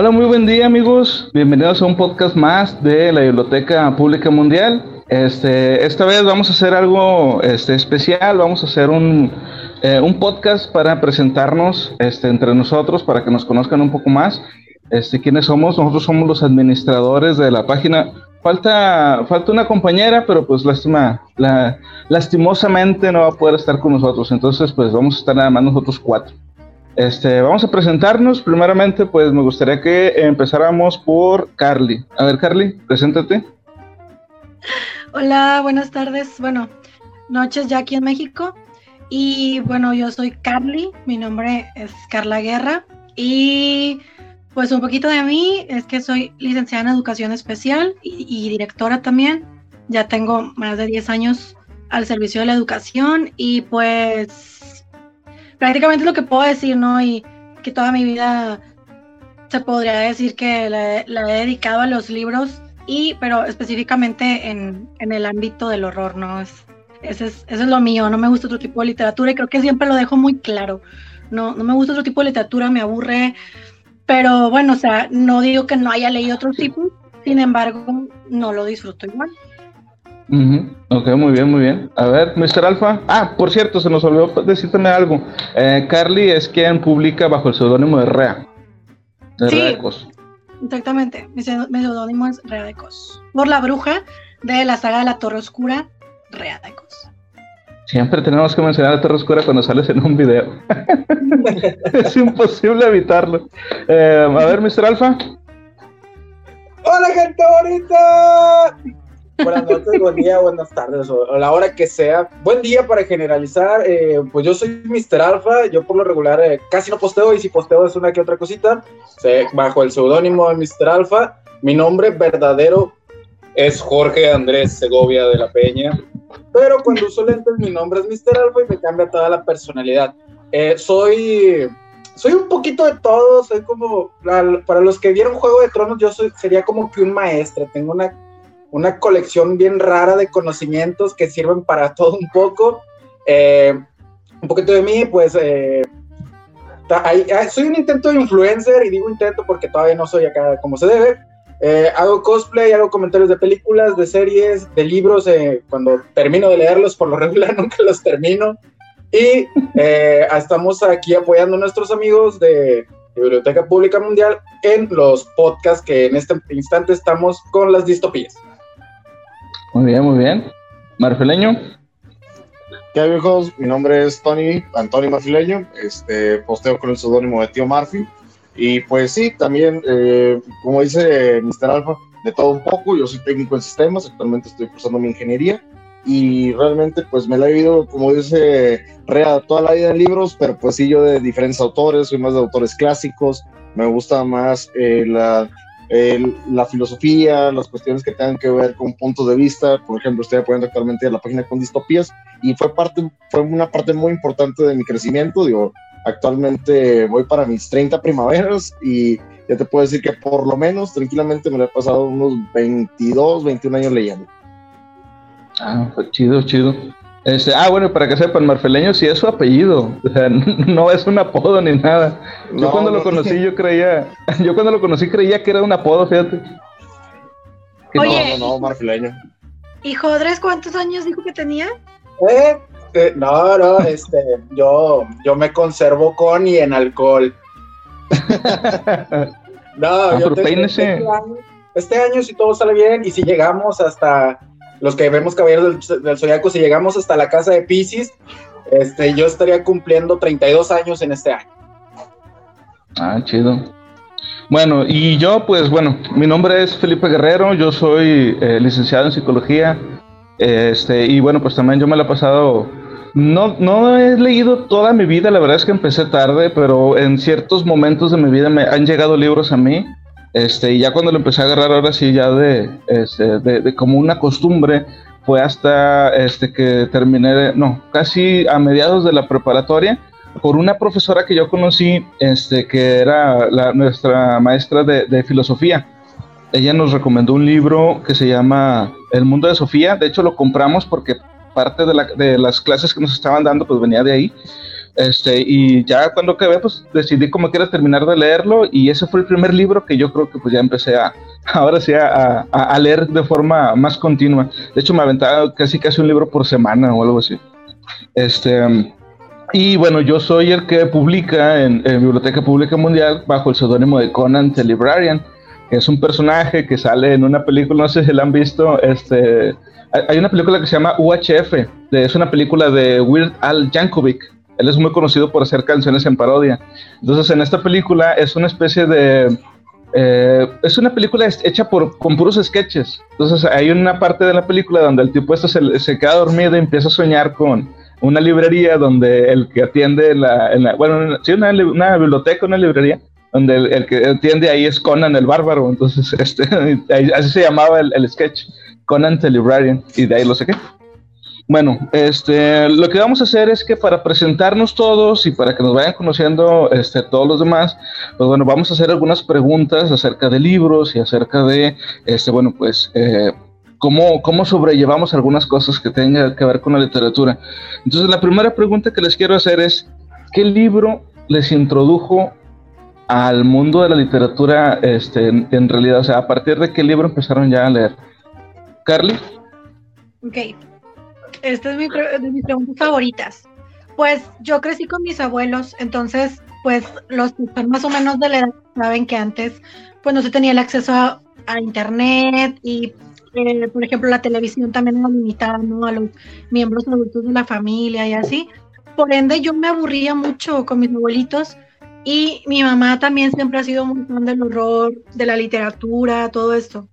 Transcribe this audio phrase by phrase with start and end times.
[0.00, 1.28] Hola, muy buen día amigos.
[1.34, 5.02] Bienvenidos a un podcast más de la Biblioteca Pública Mundial.
[5.08, 8.38] Este, esta vez vamos a hacer algo este, especial.
[8.38, 9.32] Vamos a hacer un,
[9.82, 14.40] eh, un podcast para presentarnos este, entre nosotros, para que nos conozcan un poco más.
[14.90, 15.76] Este, ¿Quiénes somos?
[15.76, 18.12] Nosotros somos los administradores de la página.
[18.40, 21.76] Falta, falta una compañera, pero pues lástima, la,
[22.08, 24.30] lastimosamente no va a poder estar con nosotros.
[24.30, 26.36] Entonces, pues vamos a estar nada más nosotros cuatro.
[26.98, 28.42] Este, vamos a presentarnos.
[28.42, 32.04] Primeramente, pues me gustaría que empezáramos por Carly.
[32.18, 33.46] A ver, Carly, preséntate.
[35.12, 36.34] Hola, buenas tardes.
[36.40, 36.68] Bueno,
[37.28, 38.52] noches ya aquí en México.
[39.10, 42.84] Y bueno, yo soy Carly, mi nombre es Carla Guerra.
[43.14, 44.00] Y
[44.52, 49.02] pues un poquito de mí es que soy licenciada en educación especial y, y directora
[49.02, 49.44] también.
[49.86, 51.56] Ya tengo más de 10 años
[51.90, 54.57] al servicio de la educación y pues
[55.58, 57.00] prácticamente lo que puedo decir, ¿no?
[57.00, 57.24] Y
[57.62, 58.60] que toda mi vida
[59.48, 65.26] se podría decir que la, he dedicado a los libros, y, pero específicamente en, el
[65.26, 66.40] ámbito del horror, ¿no?
[66.40, 66.64] Es,
[67.02, 69.48] ese es, eso es lo mío, no me gusta otro tipo de literatura y creo
[69.48, 70.80] que siempre lo dejo muy claro.
[71.30, 73.34] No, no me gusta otro tipo de literatura, me aburre,
[74.06, 76.90] pero bueno, o sea, no digo que no haya leído otro tipo,
[77.24, 77.84] sin embargo,
[78.30, 79.28] no lo disfruto igual.
[80.30, 81.90] Ok, muy bien, muy bien.
[81.96, 82.64] A ver, Mr.
[82.64, 83.00] Alfa.
[83.08, 85.22] Ah, por cierto, se nos olvidó decirte algo.
[85.54, 88.46] Eh, Carly es quien publica bajo el seudónimo de Rea.
[89.38, 89.78] De sí,
[90.62, 91.28] Exactamente.
[91.34, 93.22] Mi seudónimo es Rea de Cos.
[93.32, 94.02] Por la bruja
[94.42, 95.88] de la saga de la Torre Oscura,
[96.30, 97.10] Rea de Cos.
[97.86, 100.60] Siempre tenemos que mencionar la Torre Oscura cuando sales en un video.
[101.94, 103.48] es imposible evitarlo.
[103.88, 104.84] Eh, a ver, Mr.
[104.84, 105.16] Alfa.
[106.84, 108.76] Hola, gente bonita.
[109.42, 112.28] Buenas noches, buen día, buenas tardes, o a la hora que sea.
[112.42, 113.82] Buen día para generalizar.
[113.86, 115.20] Eh, pues yo soy Mr.
[115.20, 115.66] Alpha.
[115.66, 118.36] Yo por lo regular eh, casi no posteo y si posteo es una que otra
[118.36, 118.82] cosita.
[119.52, 120.88] bajo el seudónimo de Mr.
[120.88, 121.40] Alpha.
[121.62, 122.92] Mi nombre verdadero
[123.54, 125.92] es Jorge Andrés Segovia de la Peña.
[126.52, 128.38] Pero cuando uso lentes mi nombre es Mr.
[128.38, 130.14] Alpha y me cambia toda la personalidad.
[130.50, 131.68] Eh, soy
[132.16, 134.10] soy un poquito de todo, soy como,
[134.66, 137.92] para los que vieron Juego de Tronos, yo soy, sería como que un maestro, tengo
[137.92, 138.12] una
[138.70, 142.82] una colección bien rara de conocimientos que sirven para todo un poco.
[143.26, 143.78] Eh,
[144.40, 145.82] un poquito de mí, pues eh,
[147.50, 150.86] soy un intento de influencer y digo intento porque todavía no soy acá como se
[150.86, 151.18] debe.
[151.60, 155.28] Eh, hago cosplay, hago comentarios de películas, de series, de libros.
[155.68, 158.56] cuando termino de leerlos, por lo regular nunca los termino.
[159.10, 162.86] Y estamos aquí apoyando a nuestros amigos de
[163.16, 168.36] Biblioteca Pública Mundial en los podcasts que en este instante estamos con las distopías.
[169.74, 170.44] Muy bien, muy bien.
[170.98, 171.56] Marfileño.
[172.94, 173.52] ¿Qué hay, viejos?
[173.58, 175.66] Mi nombre es Tony, Antonio Marfileño.
[175.82, 178.06] Este, posteo con el seudónimo de Tío Murphy.
[178.56, 181.70] Y pues sí, también, eh, como dice Mr.
[181.70, 182.96] Alfa, de todo un poco.
[182.96, 185.62] Yo soy técnico en sistemas, actualmente estoy cursando mi ingeniería.
[186.06, 190.34] Y realmente, pues me la he vivido, como dice Rea, toda la vida en libros,
[190.38, 193.44] pero pues sí, yo de diferentes autores, soy más de autores clásicos.
[193.74, 195.48] Me gusta más eh, la
[195.90, 199.78] la filosofía, las cuestiones que tengan que ver con puntos de vista.
[199.86, 202.12] Por ejemplo, estoy apoyando actualmente la página con distopías
[202.42, 205.44] y fue, parte, fue una parte muy importante de mi crecimiento.
[205.44, 205.72] Digo,
[206.04, 209.16] actualmente voy para mis 30 primaveras y
[209.48, 213.44] ya te puedo decir que por lo menos tranquilamente me lo he pasado unos 22,
[213.44, 214.26] 21 años leyendo.
[215.60, 216.74] Ah, chido, chido.
[217.28, 221.06] Este, ah, bueno, para que sepan, Marfeleño sí es su apellido, o sea, no es
[221.06, 222.18] un apodo ni nada.
[222.54, 224.08] Yo cuando lo conocí, yo creía,
[224.40, 226.40] yo cuando lo conocí creía que era un apodo, fíjate.
[227.98, 229.10] Oye, no, no, Marfeleño.
[229.82, 231.66] ¿Y Jodres cuántos años dijo que tenía?
[232.30, 232.56] Eh,
[232.94, 234.18] eh, no, no, este,
[234.52, 237.34] yo, yo me conservo con y en alcohol.
[239.76, 241.36] no, ah, yo tengo, este, año,
[241.74, 244.40] este año, si todo sale bien, y si llegamos hasta
[244.80, 248.12] los que vemos Caballeros del, Zodiaco, si llegamos hasta la casa de Pisces,
[248.70, 251.48] este, yo estaría cumpliendo 32 años en este año.
[252.98, 253.78] Ah, chido.
[254.50, 259.12] Bueno, y yo, pues bueno, mi nombre es Felipe Guerrero, yo soy eh, licenciado en
[259.12, 259.78] psicología,
[260.38, 262.66] este, y bueno, pues también yo me lo he pasado,
[263.12, 267.18] no, no he leído toda mi vida, la verdad es que empecé tarde, pero en
[267.18, 269.84] ciertos momentos de mi vida me han llegado libros a mí,
[270.44, 273.98] este, y ya cuando lo empecé a agarrar ahora sí ya de, este, de, como
[273.98, 274.86] una costumbre,
[275.24, 279.98] fue hasta este, que terminé, no, casi a mediados de la preparatoria,
[280.40, 285.86] por una profesora que yo conocí, este, que era la, nuestra maestra de, de, filosofía.
[286.52, 289.96] Ella nos recomendó un libro que se llama El mundo de Sofía.
[289.96, 291.16] De hecho, lo compramos porque
[291.52, 294.32] parte de, la, de las clases que nos estaban dando, pues venía de ahí.
[294.98, 299.06] Este, y ya cuando acabé, pues decidí como que era terminar de leerlo y ese
[299.06, 301.14] fue el primer libro que yo creo que pues ya empecé a,
[301.54, 304.50] ahora sí, a, a, leer de forma más continua.
[304.74, 307.38] De hecho, me aventaba casi casi un libro por semana o algo así.
[308.16, 308.92] Este,
[309.52, 314.10] y bueno, yo soy el que publica en, Biblioteca Pública Mundial bajo el seudónimo de
[314.10, 315.22] Conan the Librarian,
[315.70, 318.82] que es un personaje que sale en una película, no sé si la han visto,
[318.82, 319.54] este,
[319.92, 321.54] hay una película que se llama UHF,
[321.92, 324.37] es una película de Weird Al Yankovic.
[324.58, 326.60] Él es muy conocido por hacer canciones en parodia.
[327.00, 329.38] Entonces, en esta película es una especie de
[329.94, 333.00] eh, es una película hecha por, con puros sketches.
[333.12, 336.56] Entonces hay una parte de la película donde el tipo este se, se, queda dormido
[336.56, 337.70] y empieza a soñar con
[338.00, 343.00] una librería donde el que atiende la, bueno, sí, una, una, biblioteca, una librería,
[343.32, 345.68] donde el, que atiende ahí es Conan el bárbaro.
[345.68, 346.44] Entonces, este,
[347.14, 348.44] así se llamaba el, el sketch,
[348.84, 350.54] Conan the Librarian, y de ahí lo saqué.
[351.50, 355.62] Bueno, este, lo que vamos a hacer es que para presentarnos todos y para que
[355.62, 357.74] nos vayan conociendo este, todos los demás,
[358.18, 361.74] pues bueno, vamos a hacer algunas preguntas acerca de libros y acerca de,
[362.04, 363.32] este, bueno, pues, eh,
[363.78, 367.38] cómo, cómo sobrellevamos algunas cosas que tengan que ver con la literatura.
[367.82, 369.88] Entonces, la primera pregunta que les quiero hacer es,
[370.34, 372.30] ¿qué libro les introdujo
[373.06, 376.00] al mundo de la literatura este, en, realidad?
[376.00, 377.96] O sea, ¿a partir de qué libro empezaron ya a leer?
[378.84, 379.14] Carly.
[380.22, 380.36] Ok,
[381.42, 383.48] esta es mi de mis preguntas favoritas.
[383.96, 388.28] Pues yo crecí con mis abuelos, entonces, pues los que son más o menos de
[388.28, 389.60] la edad saben que antes,
[390.02, 391.20] pues no se tenía el acceso a,
[391.60, 392.92] internet y,
[393.34, 395.86] eh, por ejemplo, la televisión también era limitada, ¿no?
[395.86, 396.10] A los
[396.50, 398.48] miembros adultos de la familia y así.
[398.96, 401.56] Por ende, yo me aburría mucho con mis abuelitos
[402.04, 406.54] y mi mamá también siempre ha sido muy fan del horror, de la literatura, todo
[406.54, 406.86] esto.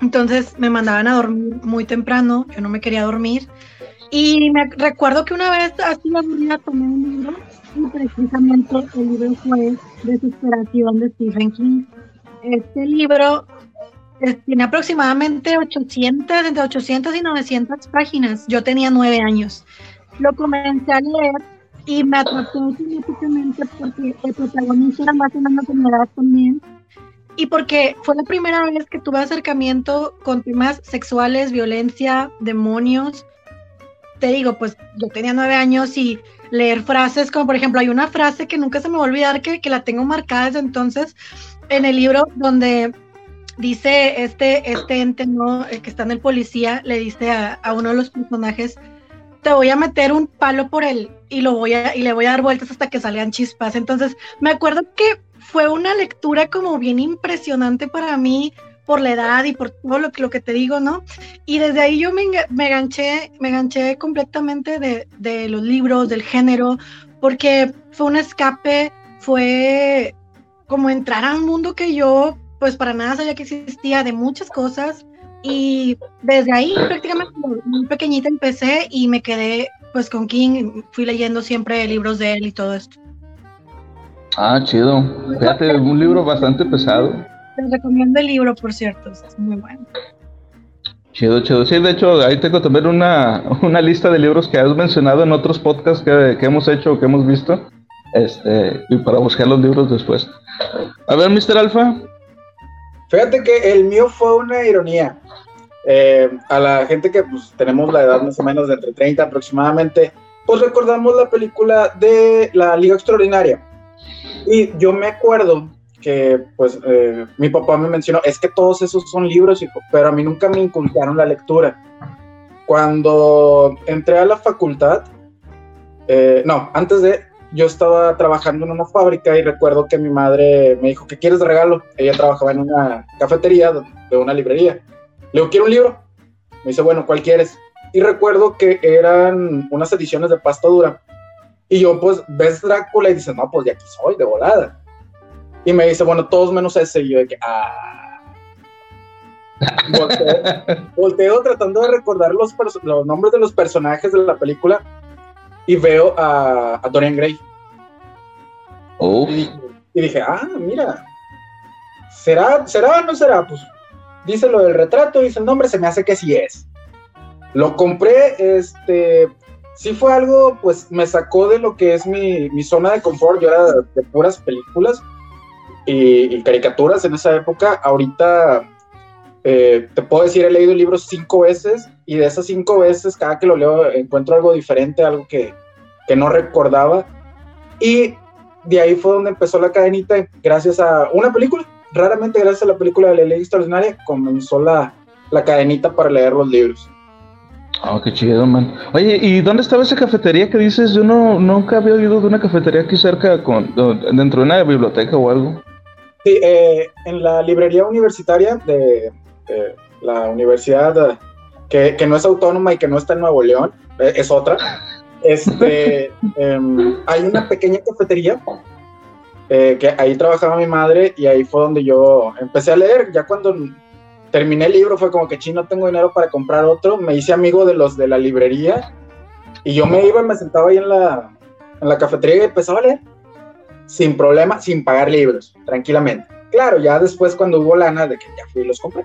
[0.00, 3.48] Entonces me mandaban a dormir muy temprano, yo no me quería dormir
[4.12, 7.34] y me recuerdo que una vez así aburrida tomé un libro
[7.74, 11.84] y precisamente el libro fue Desesperación de Stephen King.
[12.42, 13.46] Este libro
[14.44, 18.44] tiene aproximadamente 800, entre 800 y 900 páginas.
[18.48, 19.64] Yo tenía nueve años.
[20.18, 21.32] Lo comencé a leer
[21.86, 26.60] y me atrapó significativamente porque el protagonista era más o menos de mi edad también.
[27.36, 33.24] Y porque fue la primera vez que tuve acercamiento con temas sexuales, violencia, demonios,
[34.22, 36.20] te digo, pues yo tenía nueve años y
[36.52, 39.42] leer frases como por ejemplo hay una frase que nunca se me va a olvidar
[39.42, 41.16] que, que la tengo marcada desde entonces
[41.70, 42.94] en el libro donde
[43.58, 45.66] dice este, este ente ¿no?
[45.66, 48.76] El que está en el policía le dice a, a, uno de los personajes
[49.40, 52.26] te voy a meter un palo por él y lo voy a y le voy
[52.26, 56.78] a dar vueltas hasta que salgan chispas entonces me acuerdo que fue una lectura como
[56.78, 58.52] bien impresionante para mí
[58.92, 61.02] por la edad y por todo lo lo que te digo, ¿no?
[61.46, 66.20] Y desde ahí yo me, me enganché, me enganché completamente de, de, los libros, del
[66.20, 66.76] género,
[67.18, 70.14] porque fue un escape, fue
[70.66, 74.50] como entrar a un mundo que yo, pues para nada sabía que existía, de muchas
[74.50, 75.06] cosas.
[75.42, 77.32] Y desde ahí prácticamente
[77.64, 82.44] muy pequeñita empecé y me quedé pues con King, fui leyendo siempre libros de él
[82.44, 83.00] y todo esto.
[84.36, 85.02] Ah, chido.
[85.40, 87.31] Fíjate, un libro bastante pesado.
[87.56, 89.86] Te recomiendo el libro, por cierto, es muy bueno.
[91.12, 91.66] Chido, chido.
[91.66, 95.32] Sí, de hecho, ahí tengo también una, una lista de libros que has mencionado en
[95.32, 97.68] otros podcasts que, que hemos hecho o que hemos visto.
[98.14, 100.28] Este, y para buscar los libros después.
[101.06, 101.56] A ver, Mr.
[101.56, 101.96] Alfa.
[103.08, 105.18] Fíjate que el mío fue una ironía.
[105.86, 109.22] Eh, a la gente que pues, tenemos la edad más o menos de entre 30
[109.22, 110.12] aproximadamente,
[110.46, 113.60] pues recordamos la película de La Liga Extraordinaria.
[114.46, 115.68] Y yo me acuerdo
[116.02, 120.12] que pues eh, mi papá me mencionó, es que todos esos son libros, pero a
[120.12, 121.82] mí nunca me inculcaron la lectura.
[122.66, 125.04] Cuando entré a la facultad,
[126.08, 127.20] eh, no, antes de,
[127.52, 131.38] yo estaba trabajando en una fábrica y recuerdo que mi madre me dijo, ¿qué quieres
[131.38, 131.82] de regalo?
[131.96, 133.72] Ella trabajaba en una cafetería
[134.10, 134.80] de una librería.
[135.32, 135.98] Le digo, quiero un libro.
[136.64, 137.58] Me dice, bueno, ¿cuál quieres?
[137.92, 141.00] Y recuerdo que eran unas ediciones de pasta dura.
[141.68, 144.81] Y yo, pues, ves Drácula y dices, no, pues de aquí soy, de volada.
[145.64, 147.00] Y me dice, bueno, todos menos ese.
[147.00, 148.20] Y yo de que, ah.
[150.96, 154.80] Volteo, tratando de recordar los, los, nombres de los personajes de la película
[155.66, 157.38] y veo a, a Dorian Gray.
[159.28, 161.04] Y, dije, ah, mira.
[162.10, 163.46] ¿Será, ¿Será o no será?
[163.46, 163.60] Pues
[164.26, 166.66] dice lo del retrato, dice el nombre, se me hace que sí es.
[167.54, 169.28] Lo compré, este,
[169.76, 173.40] sí fue algo, pues me sacó de lo que es mi, mi zona de confort.
[173.40, 173.64] Yo era
[173.94, 175.02] de puras películas
[175.86, 177.80] y, caricaturas en esa época.
[177.82, 178.68] Ahorita
[179.44, 183.16] eh, te puedo decir, he leído el libro cinco veces y de esas cinco veces,
[183.16, 185.54] cada que lo leo, encuentro algo diferente, algo que,
[186.06, 187.06] que no recordaba.
[187.80, 188.14] Y
[188.64, 191.64] de ahí fue donde empezó la cadenita, gracias a una película.
[191.92, 194.94] Raramente gracias a la película de la ley extraordinaria comenzó la,
[195.30, 196.88] la cadenita para leer los libros.
[197.84, 198.74] Oh, qué chido, man.
[198.92, 200.94] Oye, ¿y dónde estaba esa cafetería que dices?
[200.94, 205.16] Yo no nunca había oído de una cafetería aquí cerca, con, dentro de una biblioteca
[205.16, 205.60] o algo.
[206.24, 209.12] Sí, eh, en la librería universitaria de,
[210.00, 211.18] la universidad
[211.68, 214.56] que, que, no es autónoma y que no está en Nuevo León, eh, es otra.
[215.22, 218.40] Este, em, hay una pequeña cafetería
[219.48, 223.10] eh, que ahí trabajaba mi madre y ahí fue donde yo empecé a leer.
[223.12, 223.54] Ya cuando
[224.30, 226.96] terminé el libro fue como que chino, no tengo dinero para comprar otro.
[226.96, 228.92] Me hice amigo de los de la librería
[229.64, 231.36] y yo me iba me sentaba ahí en la,
[231.80, 233.00] en la cafetería y empezaba a leer
[233.92, 236.26] sin problema, sin pagar libros, tranquilamente.
[236.50, 239.04] Claro, ya después cuando hubo lana de que ya fui y los compré.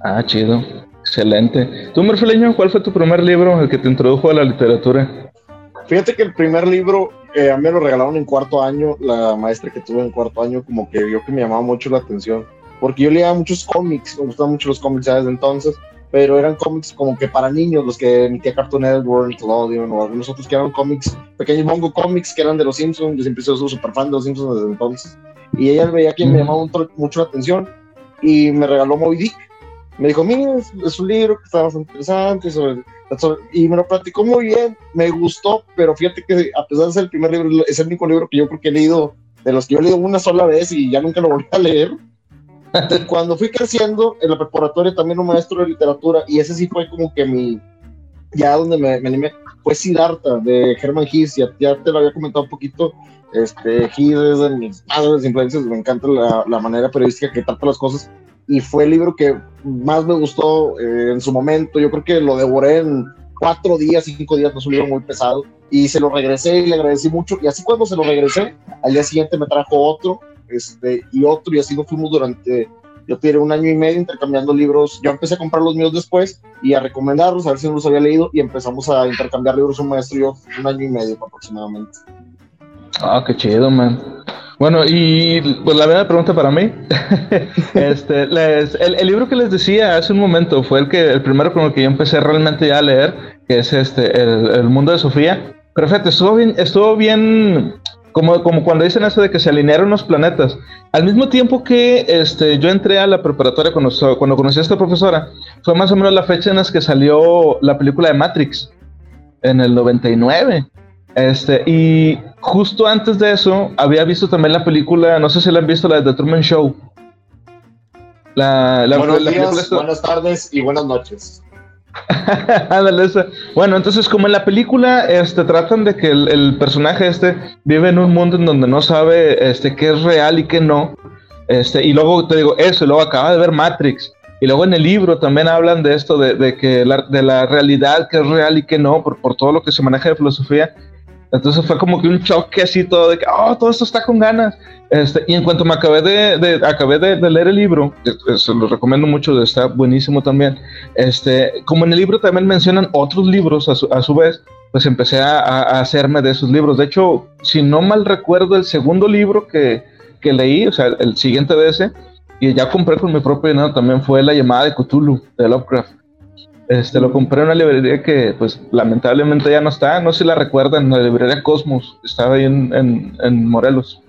[0.00, 0.62] Ah, chido.
[1.00, 1.90] Excelente.
[1.94, 5.32] ¿Tú, Merfileño, cuál fue tu primer libro, el que te introdujo a la literatura?
[5.86, 9.36] Fíjate que el primer libro eh, a mí me lo regalaron en cuarto año, la
[9.36, 12.44] maestra que tuve en cuarto año como que vio que me llamaba mucho la atención
[12.80, 15.74] porque yo leía muchos cómics, me gustaban mucho los cómics ya desde entonces,
[16.10, 20.28] pero eran cómics como que para niños, los que emitía Cartoon Network, Nickelodeon o algunos
[20.28, 23.68] otros que eran cómics, pequeños mongo cómics que eran de los Simpsons, yo siempre sido
[23.68, 25.18] súper fan de los Simpsons desde entonces,
[25.56, 27.68] y ella veía que me llamaba mucho la atención
[28.22, 29.36] y me regaló Moby Dick.
[29.98, 32.50] Me dijo, mira, es, un libro que está bastante interesante
[33.52, 37.02] y me lo platicó muy bien, me gustó, pero fíjate que a pesar de ser
[37.04, 39.66] el primer libro, es el único libro que yo creo que he leído, de los
[39.66, 41.92] que yo he leído una sola vez y ya nunca lo volví a leer
[43.06, 46.88] cuando fui creciendo en la preparatoria también un maestro de literatura y ese sí fue
[46.88, 47.60] como que mi,
[48.32, 52.50] ya donde me, animé, fue Siddhartha de Herman Hesse, ya, te lo había comentado un
[52.50, 52.92] poquito,
[53.32, 57.78] este, es de mis padres influencias, me encanta la, la, manera periodística que trata las
[57.78, 58.10] cosas
[58.48, 62.20] y fue el libro que más me gustó eh, en su momento, yo creo que
[62.20, 63.06] lo devoré en
[63.38, 66.66] cuatro días, cinco días, no es un libro muy pesado y se lo regresé y
[66.66, 70.20] le agradecí mucho y así cuando se lo regresé, al día siguiente me trajo otro
[70.48, 72.68] este, y otro, y así lo fuimos durante,
[73.06, 75.00] yo tiré un año y medio intercambiando libros.
[75.02, 77.86] Yo empecé a comprar los míos después y a recomendarlos, a ver si no los
[77.86, 81.16] había leído, y empezamos a intercambiar libros un maestro y yo un año y medio
[81.24, 81.98] aproximadamente.
[83.00, 84.00] Ah, qué chido, man.
[84.58, 86.72] Bueno, y pues la primera pregunta para mí,
[87.74, 91.64] este, el, libro que les decía hace un momento fue el que el primero con
[91.64, 93.14] el que yo empecé realmente ya a leer,
[93.46, 95.54] que es este, el, mundo de Sofía.
[95.74, 97.74] Perfecto, estuvo bien, estuvo bien
[98.16, 100.58] como, como cuando dicen eso de que se alinearon los planetas.
[100.92, 104.78] Al mismo tiempo que este, yo entré a la preparatoria cuando, cuando conocí a esta
[104.78, 105.28] profesora,
[105.62, 108.70] fue más o menos la fecha en la que salió la película de Matrix,
[109.42, 110.66] en el 99.
[111.14, 115.58] Este, y justo antes de eso, había visto también la película, no sé si la
[115.58, 116.74] han visto, la de The Truman Show.
[118.34, 121.42] La, Buenos días, buenas tardes y buenas noches.
[123.54, 127.98] bueno, entonces como en la película este, tratan de que el, personaje este vive en
[127.98, 130.94] un mundo en donde no sabe este, qué es real y qué no.
[131.48, 134.12] Este, y luego te digo eso, y luego acaba de ver Matrix.
[134.40, 138.08] Y luego en el libro también hablan de esto, de, que la, de la realidad,
[138.10, 140.74] que es real y que no, por, por todo lo que se maneja de filosofía.
[141.36, 144.18] Entonces fue como que un choque así todo de que, oh, todo esto está con
[144.18, 144.56] ganas.
[144.90, 147.92] Este, y en cuanto me acabé de, de acabé de, leer el libro,
[148.36, 150.58] se lo recomiendo mucho, está buenísimo también.
[150.94, 154.86] Este, como en el libro también mencionan otros libros a su, a su vez, pues
[154.86, 156.78] empecé a, hacerme de esos libros.
[156.78, 159.84] De hecho, si no mal recuerdo, el segundo libro que,
[160.20, 161.92] que leí, o sea, el siguiente de ese,
[162.40, 165.92] y ya compré con mi propio dinero, también fue La llamada de Cthulhu, de Lovecraft.
[166.68, 170.00] Este, lo compré en una librería que, pues, lamentablemente ya no está.
[170.00, 171.98] No sé si la recuerdan, la librería Cosmos.
[172.02, 174.02] Estaba ahí en, en, Morelos.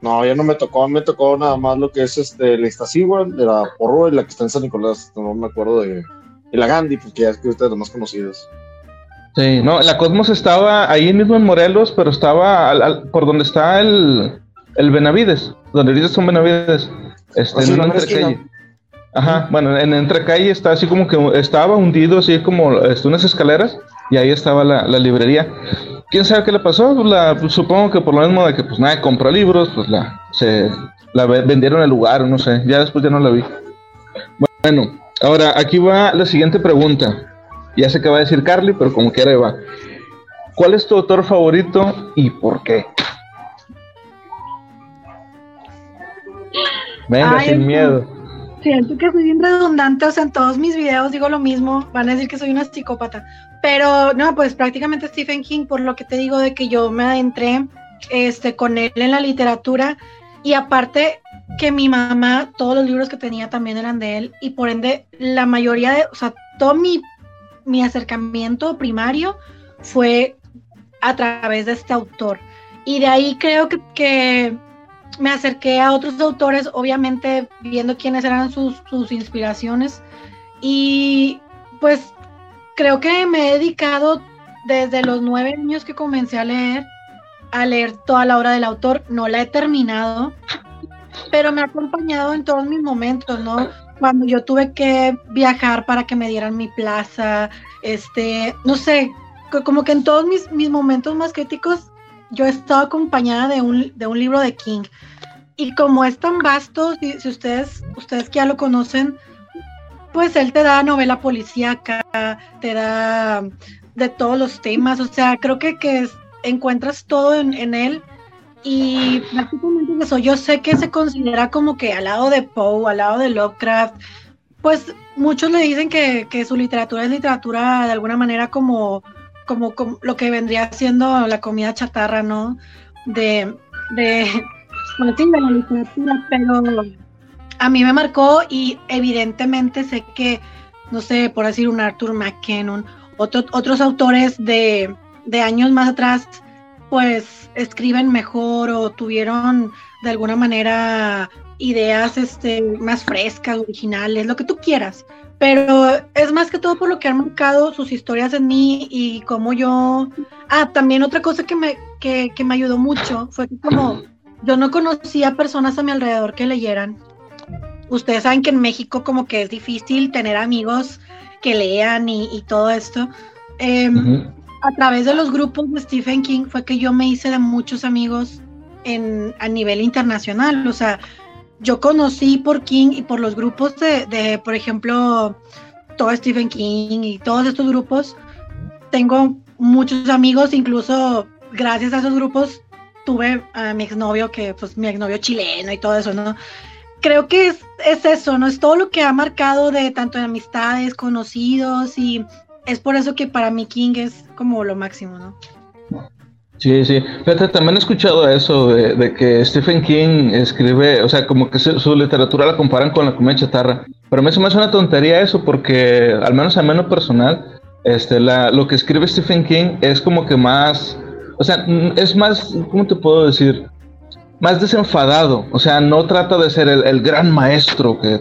[0.00, 0.88] No, ya no me tocó.
[0.88, 4.30] Me tocó nada más lo que es este, la de la Porro y la que
[4.30, 5.12] está en San Nicolás.
[5.14, 6.02] No me acuerdo de.
[6.50, 8.48] Y la Gandhi, porque ya es que ustedes los más conocidos.
[9.36, 12.72] Sí, no, la Cosmos estaba ahí mismo en Morelos, pero estaba
[13.12, 14.40] por donde está el,
[14.76, 16.90] el Benavides, donde dices son Benavides.
[17.36, 17.92] Este, en una
[19.18, 23.24] Ajá, bueno, en entre calle está así como que estaba hundido, así como este, unas
[23.24, 23.76] escaleras,
[24.12, 25.52] y ahí estaba la, librería.
[26.08, 26.94] ¿Quién sabe qué le pasó?
[27.02, 30.20] La, pues, supongo que por lo mismo de que pues nadie compró libros, pues la,
[30.30, 30.70] se,
[31.14, 33.42] la vendieron el lugar, no sé, ya después ya no la vi.
[34.62, 37.34] Bueno, ahora aquí va la siguiente pregunta.
[37.76, 39.56] Ya sé que va a decir Carly, pero como quiera va.
[40.54, 42.86] ¿Cuál es tu autor favorito y por qué?
[47.08, 48.17] Venga, sin miedo.
[48.62, 52.08] Siento que soy bien redundante, o sea, en todos mis videos digo lo mismo, van
[52.08, 53.24] a decir que soy una psicópata,
[53.62, 57.04] pero no, pues prácticamente Stephen King, por lo que te digo de que yo me
[57.04, 57.66] adentré
[58.10, 59.96] este, con él en la literatura
[60.42, 61.20] y aparte
[61.58, 65.06] que mi mamá, todos los libros que tenía también eran de él y por ende
[65.18, 67.00] la mayoría de, o sea, todo mi,
[67.64, 69.36] mi acercamiento primario
[69.80, 70.36] fue
[71.00, 72.38] a través de este autor.
[72.84, 74.56] Y de ahí creo que, que
[75.18, 80.02] me acerqué a otros autores, obviamente viendo quiénes eran sus, sus inspiraciones.
[80.60, 81.40] Y
[81.80, 82.12] pues
[82.76, 84.22] creo que me he dedicado
[84.66, 86.86] desde los nueve años que comencé a leer,
[87.50, 89.02] a leer toda la obra del autor.
[89.08, 90.32] No la he terminado,
[91.30, 93.68] pero me ha acompañado en todos mis momentos, ¿no?
[93.98, 97.50] Cuando yo tuve que viajar para que me dieran mi plaza,
[97.82, 99.10] este, no sé,
[99.64, 101.90] como que en todos mis, mis momentos más críticos,
[102.30, 104.82] yo he estado acompañada de un, de un libro de King.
[105.56, 109.16] Y como es tan vasto, si, si ustedes, ustedes que ya lo conocen,
[110.12, 112.02] pues él te da novela policíaca,
[112.60, 113.42] te da
[113.94, 116.08] de todos los temas, o sea, creo que, que
[116.42, 118.02] encuentras todo en, en él.
[118.62, 122.98] Y prácticamente eso, yo sé que se considera como que al lado de Poe, al
[122.98, 123.94] lado de Lovecraft,
[124.62, 129.02] pues muchos le dicen que, que su literatura es literatura de alguna manera como,
[129.48, 132.56] como, como, lo que vendría siendo la comida chatarra, ¿no?
[133.06, 133.52] De,
[133.96, 134.26] de,
[134.98, 136.62] bueno, sí, de la literatura, pero
[137.58, 140.40] a mí me marcó y evidentemente sé que,
[140.92, 142.84] no sé, por decir un Arthur McKinnon,
[143.16, 146.28] otro, otros autores de, de años más atrás,
[146.90, 151.28] pues escriben mejor o tuvieron de alguna manera
[151.58, 155.04] ideas este, más frescas, originales, lo que tú quieras.
[155.38, 159.20] Pero es más que todo por lo que han marcado sus historias en mí y
[159.22, 160.08] como yo...
[160.48, 164.02] Ah, también otra cosa que me, que, que me ayudó mucho fue que como
[164.42, 166.96] yo no conocía personas a mi alrededor que leyeran.
[167.88, 171.00] Ustedes saben que en México como que es difícil tener amigos
[171.40, 173.08] que lean y, y todo esto.
[173.58, 177.06] Eh, uh -huh a través de los grupos de Stephen King fue que yo me
[177.06, 178.40] hice de muchos amigos
[178.84, 180.66] en, a nivel internacional.
[180.66, 180.98] O sea,
[181.60, 185.36] yo conocí por King y por los grupos de, de, por ejemplo,
[185.96, 188.16] todo Stephen King y todos estos grupos.
[188.90, 192.62] Tengo muchos amigos, incluso gracias a esos grupos
[193.04, 196.36] tuve a mi exnovio, que pues mi exnovio chileno y todo eso, ¿no?
[197.00, 198.46] Creo que es, es eso, ¿no?
[198.46, 202.24] Es todo lo que ha marcado de tanto de amistades, conocidos y
[202.66, 205.34] es por eso que para mí King es como lo máximo, ¿no?
[206.58, 207.02] Sí, sí.
[207.24, 211.94] Fíjate, también he escuchado eso de, que Stephen King escribe, o sea, como que su,
[211.94, 213.86] literatura la comparan con la comida chatarra.
[214.10, 217.44] Pero a mí se me hace una tontería eso porque, al menos a menos personal,
[217.84, 220.98] este, la, lo que escribe Stephen King es como que más,
[221.38, 223.66] o sea, es más, ¿cómo te puedo decir?
[224.40, 228.20] Más desenfadado, o sea, no trata de ser el, gran maestro que,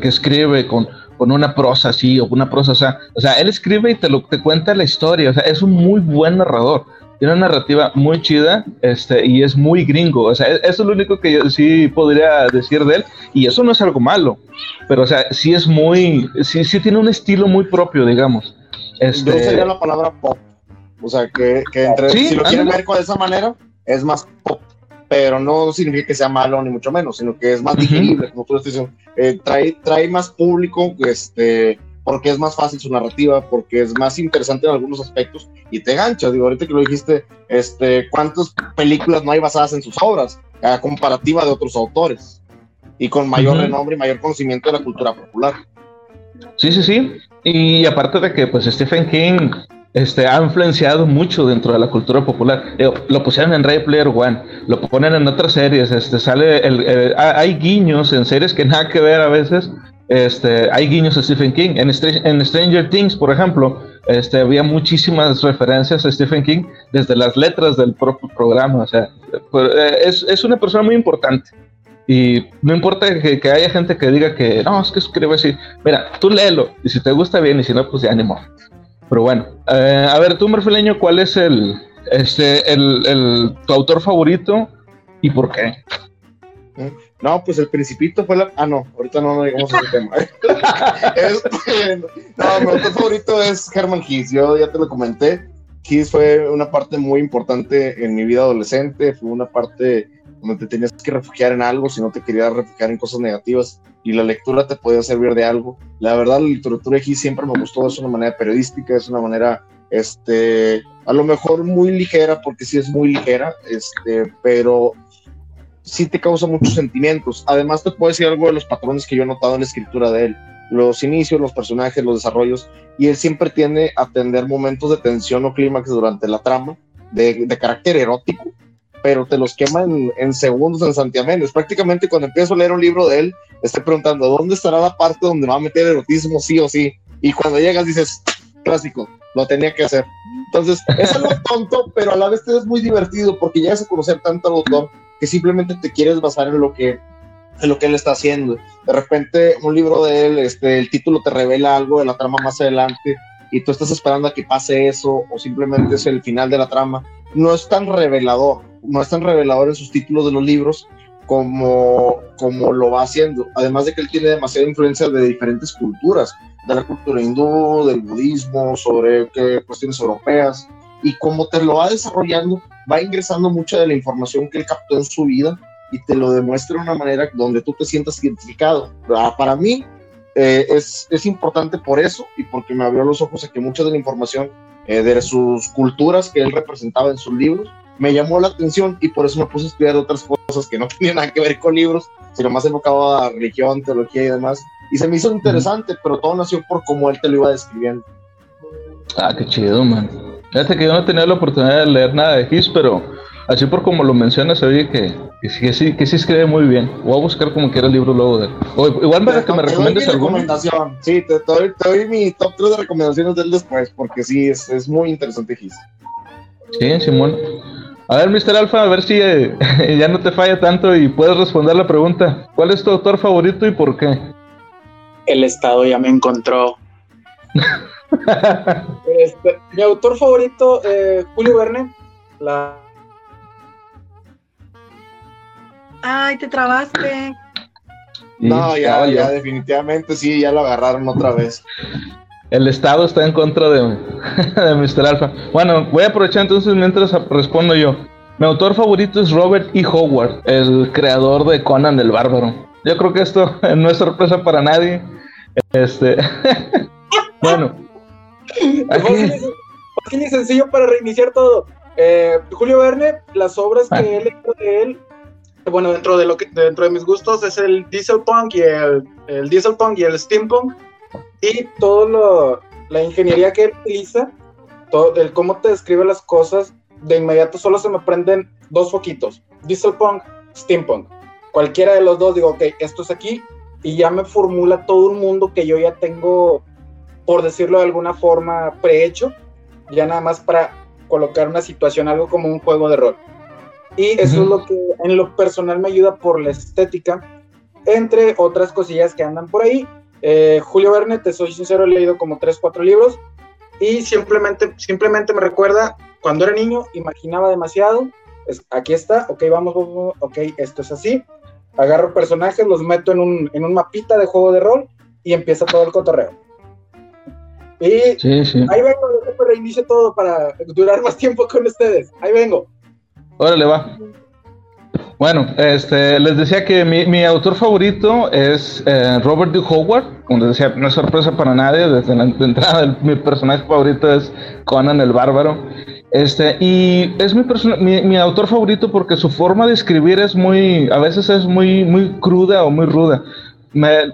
[0.00, 2.74] que, escribe con, con una prosa así o una prosa, o
[3.14, 5.72] o sea, él escribe y te lo te cuenta la historia, o sea, es un
[5.72, 6.84] muy buen narrador.
[7.18, 10.92] Tiene una narrativa muy chida, este, y es muy gringo, o sea, eso es lo
[10.92, 13.04] único que yo sí podría decir de él,
[13.34, 14.38] y eso no es algo malo,
[14.86, 18.56] pero o sea, sí es muy, sí, sí tiene un estilo muy propio, digamos.
[19.00, 19.30] Este...
[19.30, 20.38] Yo usaría la palabra pop,
[21.02, 22.28] o sea, que, que entre, ¿Sí?
[22.28, 23.54] si lo quieren ver de esa manera,
[23.84, 24.60] es más pop
[25.08, 28.28] pero no significa que sea malo ni mucho menos, sino que es más digerible, uh
[28.28, 28.32] -huh.
[28.32, 28.92] como tú estás diciendo.
[29.16, 31.78] Eh, trae, trae más público, este,
[32.08, 35.94] porque es más fácil su narrativa, porque es más interesante en algunos aspectos y te
[35.94, 36.30] gancha.
[36.30, 40.80] Digo, ahorita que lo dijiste, este, ¿cuántas películas no hay basadas en sus obras, a
[40.80, 42.40] comparativa de otros autores?
[42.96, 43.64] Y con mayor uh -huh.
[43.64, 45.52] renombre y mayor conocimiento de la cultura popular.
[46.56, 47.12] Sí, sí, sí.
[47.44, 49.50] Y aparte de que, pues, Stephen King
[49.94, 52.62] este, ha influenciado mucho dentro de la cultura popular.
[52.78, 56.82] Eh, lo pusieron en Ready Player One, lo ponen en otras series, este, sale el,
[56.82, 59.70] el, hay guiños en series que nada que ver a veces.
[60.08, 61.70] Este, hay guiños a Stephen King.
[61.76, 67.36] En, en Stranger Things, por ejemplo, este, había muchísimas referencias a Stephen King desde las
[67.36, 68.84] letras del propio programa.
[68.84, 71.50] O sea, eh, es, es una persona muy importante.
[72.06, 75.54] Y no importa que, que, haya gente que diga que no, es que escribe así.
[75.84, 76.70] Mira, tú léelo.
[76.82, 78.40] Y si te gusta bien, y si no, pues ya ánimo.
[79.08, 81.74] Pero bueno, eh, a ver, tú, Marfileño, ¿cuál es el,
[82.10, 84.68] este, el, el, tu autor favorito
[85.22, 85.74] y por qué?
[87.20, 88.52] No, pues el Principito fue la.
[88.56, 90.16] Ah, no, ahorita no, no digamos ese tema.
[91.16, 91.96] este,
[92.36, 94.30] no, mi autor favorito es Herman Hughes.
[94.30, 95.44] Yo ya te lo comenté.
[95.88, 99.14] Hughes fue una parte muy importante en mi vida adolescente.
[99.14, 100.08] Fue una parte
[100.40, 103.80] donde te tenías que refugiar en algo si no te querías refugiar en cosas negativas
[104.02, 105.78] y la lectura te podía servir de algo.
[105.98, 109.64] La verdad, la literatura Hughes siempre me gustó, es una manera periodística, es una manera,
[109.90, 114.92] este, a lo mejor muy ligera, porque sí es muy ligera, este, pero
[115.82, 117.44] sí te causa muchos sentimientos.
[117.46, 120.10] Además, te puedo decir algo de los patrones que yo he notado en la escritura
[120.10, 120.36] de él.
[120.70, 125.44] Los inicios, los personajes, los desarrollos, y él siempre tiende a tener momentos de tensión
[125.44, 126.76] o clímax durante la trama,
[127.10, 128.52] de carácter erótico,
[129.02, 131.52] pero te los quema en, en segundos en santiaménes.
[131.52, 135.26] Prácticamente cuando empiezo a leer un libro de él, estoy preguntando, ¿dónde estará la parte
[135.26, 136.92] donde va a meter erotismo sí o sí?
[137.20, 138.22] Y cuando llegas dices,
[138.64, 140.04] clásico, lo tenía que hacer.
[140.46, 143.86] Entonces, es algo tonto, pero a la vez te es muy divertido porque llegas a
[143.86, 146.98] conocer tanto al autor que simplemente te quieres basar en lo que
[147.60, 148.56] en lo que él está haciendo.
[148.86, 152.38] De repente, un libro de él, este, el título te revela algo de la trama
[152.42, 153.16] más adelante
[153.50, 156.68] y tú estás esperando a que pase eso o simplemente es el final de la
[156.68, 157.02] trama.
[157.34, 160.88] No es tan revelador, no es tan revelador en sus títulos de los libros
[161.26, 163.46] como, como lo va haciendo.
[163.54, 166.34] Además de que él tiene demasiada influencia de diferentes culturas,
[166.66, 169.28] de la cultura hindú, del budismo, sobre
[169.66, 170.68] cuestiones europeas,
[171.02, 172.60] y como te lo va desarrollando,
[172.90, 175.58] va ingresando mucha de la información que él captó en su vida
[175.92, 178.92] y te lo demuestra de una manera donde tú te sientas identificado.
[179.14, 179.84] Ah, para mí
[180.34, 183.84] eh, es, es, importante por eso y porque me abrió los ojos a que mucha
[183.84, 184.50] de la información
[184.86, 189.08] eh, de sus culturas que él representaba en sus libros me llamó la atención y
[189.08, 191.74] por eso me puse a estudiar otras cosas que no tenían nada que ver con
[191.74, 194.64] libros, sino más enfocado a religión, teología y demás.
[194.90, 198.04] Y se me hizo interesante, pero todo nació por cómo él te lo iba describiendo.
[199.16, 200.08] Ah, qué chido, man.
[200.52, 203.02] Fíjate que yo no tenía la oportunidad de leer nada de His, pero
[203.48, 206.66] así por como lo mencionas, oye que, que, sí, que, sí, que sí escribe muy
[206.66, 206.90] bien.
[207.04, 208.48] Voy a buscar como quiera el libro luego de.
[208.76, 210.38] O, igual para que me recomiendes alguno.
[211.00, 214.68] Sí, te, doy, te, doy, mi top 3 de recomendaciones del después, porque sí, es,
[214.70, 215.74] es muy interesante His.
[216.78, 217.36] Sí, Simón.
[218.10, 218.56] A ver, Mr.
[218.56, 219.54] Alfa, a ver si eh,
[219.98, 222.48] ya no te falla tanto y puedes responder la pregunta.
[222.54, 224.18] ¿Cuál es tu autor favorito y por qué?
[225.26, 226.78] El Estado ya me encontró.
[229.18, 231.94] este, mi autor favorito, eh, Julio Verne.
[232.40, 232.78] La...
[236.00, 237.34] Ay, te trabaste.
[238.38, 241.62] No, ya, ya, definitivamente sí, ya lo agarraron otra vez.
[242.50, 243.80] El Estado está en contra de,
[244.56, 245.06] de Mr.
[245.06, 245.32] Alpha.
[245.52, 247.94] Bueno, voy a aprovechar entonces mientras respondo yo.
[248.38, 249.84] Mi autor favorito es Robert E.
[249.84, 252.54] Howard, el creador de Conan el Bárbaro.
[252.84, 255.02] Yo creo que esto no es sorpresa para nadie.
[255.72, 256.16] Este,
[257.42, 257.74] bueno.
[260.04, 261.66] Fácil y sencillo para reiniciar todo.
[261.96, 264.00] Eh, Julio Verne, las obras que ah.
[264.00, 264.98] he leído de él,
[265.64, 269.06] bueno, dentro de lo que dentro de mis gustos es el diesel punk y el,
[269.26, 270.72] el diesel punk y el steampunk
[271.40, 274.30] y todo lo, la ingeniería que él utiliza,
[274.90, 279.42] todo, el cómo te describe las cosas, de inmediato solo se me prenden dos foquitos,
[279.62, 280.22] Dieselpunk,
[280.56, 281.08] Steampunk.
[281.52, 283.42] Cualquiera de los dos digo, ok, esto es aquí,
[283.82, 286.62] y ya me formula todo un mundo que yo ya tengo,
[287.24, 289.32] por decirlo de alguna forma, prehecho,
[289.90, 290.72] ya nada más para
[291.08, 293.16] colocar una situación, algo como un juego de rol.
[293.96, 297.20] Y eso es lo que en lo personal me ayuda por la estética,
[297.86, 299.88] entre otras cosillas que andan por ahí,
[300.22, 303.18] eh, Julio Verne, te soy sincero, he leído como 3, 4 libros
[303.80, 308.08] y simplemente, simplemente me recuerda, cuando era niño, imaginaba demasiado,
[308.46, 309.74] es, aquí está, ok, vamos,
[310.18, 311.22] ok, esto es así,
[311.76, 314.88] agarro personajes, los meto en un, en un mapita de juego de rol
[315.22, 316.32] y empieza todo el cotorreo.
[317.80, 319.08] Y ahí vengo,
[319.46, 322.12] reinicio todo para durar más tiempo con ustedes.
[322.20, 322.66] Ahí vengo.
[323.36, 323.98] Órale, va.
[325.18, 329.58] Bueno, este, les decía que mi, autor favorito es eh, Robert D.
[329.58, 330.04] Howard.
[330.24, 331.88] Como les decía, no es sorpresa para nadie.
[331.88, 334.32] Desde la entrada, mi personaje favorito es
[334.64, 335.58] Conan el Bárbaro.
[336.12, 337.42] Este, y es mi,
[337.80, 341.84] mi, mi, autor favorito porque su forma de escribir es muy, a veces es muy,
[341.84, 343.24] muy cruda o muy ruda.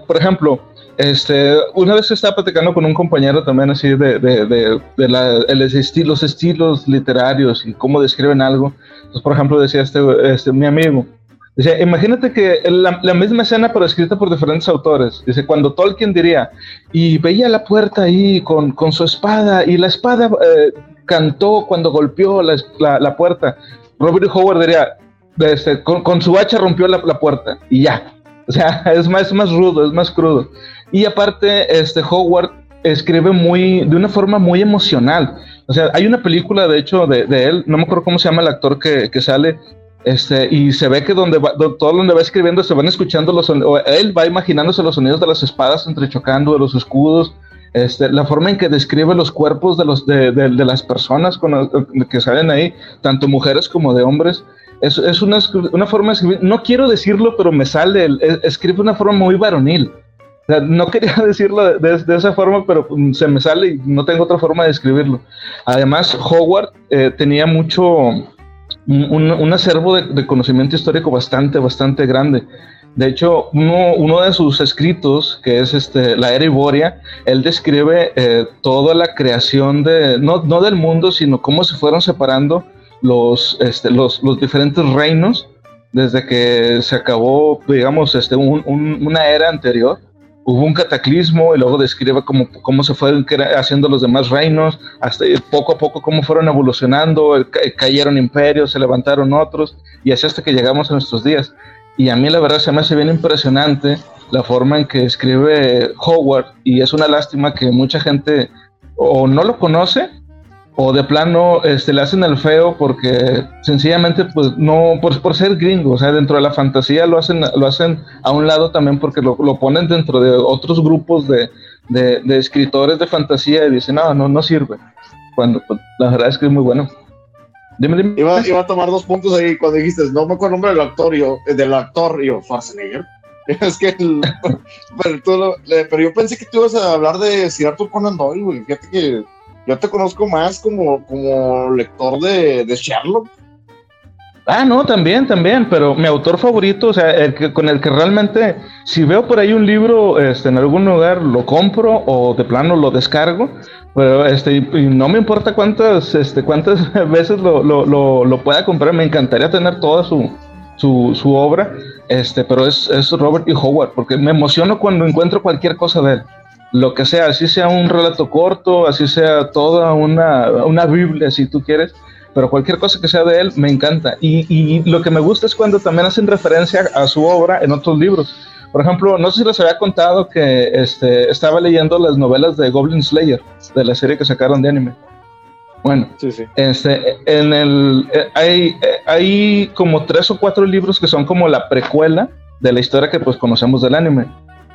[0.07, 0.59] por ejemplo,
[0.97, 5.39] este, una vez estaba platicando con un compañero también así de, de, de, de la,
[5.39, 8.73] los estilos literarios y cómo describen algo
[9.21, 9.99] por ejemplo, decía este,
[10.33, 11.05] este, mi amigo,
[11.57, 15.23] Dice, imagínate que la, la, misma escena pero escrita por diferentes autores.
[15.25, 16.51] Dice, cuando Tolkien diría,
[16.91, 20.73] y veía la puerta ahí con, con su espada, y la espada eh,
[21.05, 23.55] cantó cuando golpeó la, la, puerta.
[23.99, 24.97] Robert Howard diría,
[25.39, 28.13] este, con, con, su hacha rompió la, puerta, y ya.
[28.49, 30.49] O sea, es más, es más rudo, es más crudo.
[30.91, 32.51] Y aparte, este Howard
[32.83, 35.35] escribe muy, de una forma muy emocional.
[35.67, 38.29] O sea, hay una película, de hecho, de, de él, no me acuerdo cómo se
[38.29, 39.57] llama el actor que, que sale,
[40.03, 43.49] este, y se ve que donde va, todo donde va escribiendo se van escuchando los
[43.49, 47.33] él va imaginándose los sonidos de las espadas entrechocando, de los escudos,
[47.73, 51.39] este, la forma en que describe los cuerpos de, los, de, de, de las personas
[51.39, 51.51] con,
[52.07, 52.71] que salen ahí,
[53.01, 54.45] tanto mujeres como de hombres.
[54.81, 55.39] Es, es una,
[55.71, 58.07] una, forma de escribir, no quiero decirlo, pero me sale,
[58.43, 59.91] escribe una forma muy varonil
[60.47, 64.39] no quería decirlo de, esa forma, pero mm, se me sale y no tengo otra
[64.39, 65.19] forma de escribirlo.
[65.65, 68.09] Además, Howard eh, tenía mucho,
[68.87, 72.43] un, acervo de, conocimiento histórico bastante, bastante grande.
[72.95, 78.45] De hecho, uno, de sus escritos, que es este, La Era Iboria, él describe eh,
[78.61, 82.63] toda la creación de, no, del mundo, sino cómo se fueron separando
[83.01, 85.49] los, este, los, los diferentes reinos
[85.91, 89.99] desde que se acabó, digamos, este, una era anterior
[90.45, 93.25] hubo un cataclismo y luego describe cómo, cómo se fueron
[93.57, 99.33] haciendo los demás reinos, hasta poco a poco cómo fueron evolucionando, cayeron imperios, se levantaron
[99.33, 101.53] otros y así hasta que llegamos a nuestros días.
[101.97, 103.97] Y a mí la verdad se me hace bien impresionante
[104.29, 108.51] la forma en que escribe Howard y es una lástima que mucha gente
[108.97, 110.09] o no lo conoce
[110.77, 115.55] o de plano este, le hacen el feo porque sencillamente pues no, por, por ser
[115.55, 118.99] gringo, o sea, dentro de la fantasía lo hacen, lo hacen a un lado también
[118.99, 121.49] porque lo, lo ponen dentro de otros grupos de,
[121.89, 124.77] de, escritores de fantasía y dicen, no, no, no sirve,
[125.35, 126.89] cuando pues, la verdad es que es muy bueno.
[127.77, 128.13] Dime, dime.
[128.17, 130.81] Iba, iba, a tomar dos puntos ahí cuando dijiste, no me acuerdo el nombre del
[130.81, 132.41] actor, yo, del actor, yo.
[133.47, 134.21] Es que, el,
[135.29, 138.63] pero, yo pensé que tú ibas a hablar de Sir Arthur Conan Doyle, güey.
[138.63, 139.23] Fíjate que
[139.67, 143.27] yo te conozco más como, como lector de, de Sherlock.
[144.47, 147.89] Ah, no, también, también, pero mi autor favorito, o sea, el que, con el que
[147.89, 152.43] realmente, si veo por ahí un libro este, en algún lugar, lo compro o de
[152.43, 153.49] plano lo descargo,
[153.95, 158.93] pero este, no me importa cuántas, este, cuántas veces lo, lo, lo, lo pueda comprar,
[158.93, 160.29] me encantaría tener toda su,
[160.75, 161.71] su, su obra,
[162.07, 163.53] este, pero es, es Robert E.
[163.53, 166.23] Howard, porque me emociono cuando encuentro cualquier cosa de él
[166.75, 171.47] lo que sea, así sea un relato corto, así sea toda una, una Biblia, si
[171.47, 171.95] tú quieres,
[172.33, 174.17] pero cualquier cosa que sea de él me encanta.
[174.19, 177.71] Y, y, lo que me gusta es cuando también hacen referencia a su obra en
[177.71, 178.35] otros libros.
[178.73, 182.69] Por ejemplo, no sé si les había contado que este, estaba leyendo las novelas de
[182.69, 183.41] Goblin Slayer,
[183.73, 184.93] de la serie que sacaron de anime.
[185.81, 186.43] Bueno, sí, sí.
[186.57, 191.47] Este, en el, eh, hay, eh, hay como tres o cuatro libros que son como
[191.47, 192.27] la precuela
[192.59, 194.25] de la historia que pues conocemos del anime.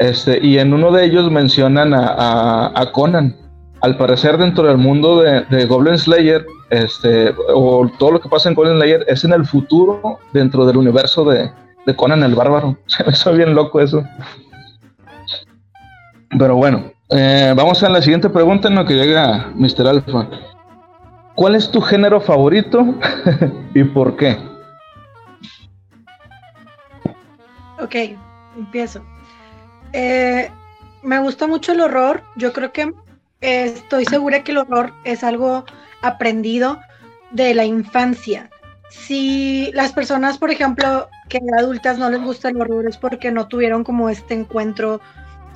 [0.01, 3.37] Este, y en uno de ellos mencionan a, Conan.
[3.83, 8.55] Al parecer dentro del mundo de, Goblin Slayer, este, o todo lo que pasa en
[8.55, 11.53] Goblin Slayer es en el futuro dentro del universo de,
[11.97, 12.79] Conan el Bárbaro.
[12.87, 14.03] Se me hizo bien loco eso.
[16.39, 19.87] Pero bueno, eh, vamos a la siguiente pregunta en lo que llega Mr.
[19.87, 20.31] Alpha.
[21.35, 22.95] ¿Cuál es tu género favorito
[23.75, 24.39] y por qué?
[27.79, 27.95] Ok,
[28.57, 29.03] empiezo.
[29.93, 30.51] Eh,
[31.03, 32.23] me gusta mucho el horror.
[32.37, 32.93] Yo creo que
[33.41, 35.65] eh, estoy segura que el horror es algo
[36.03, 36.79] aprendido
[37.31, 38.51] de la infancia.
[38.91, 43.47] Si las personas, por ejemplo, que adultas no les gusta el horror es porque no
[43.47, 45.01] tuvieron como este encuentro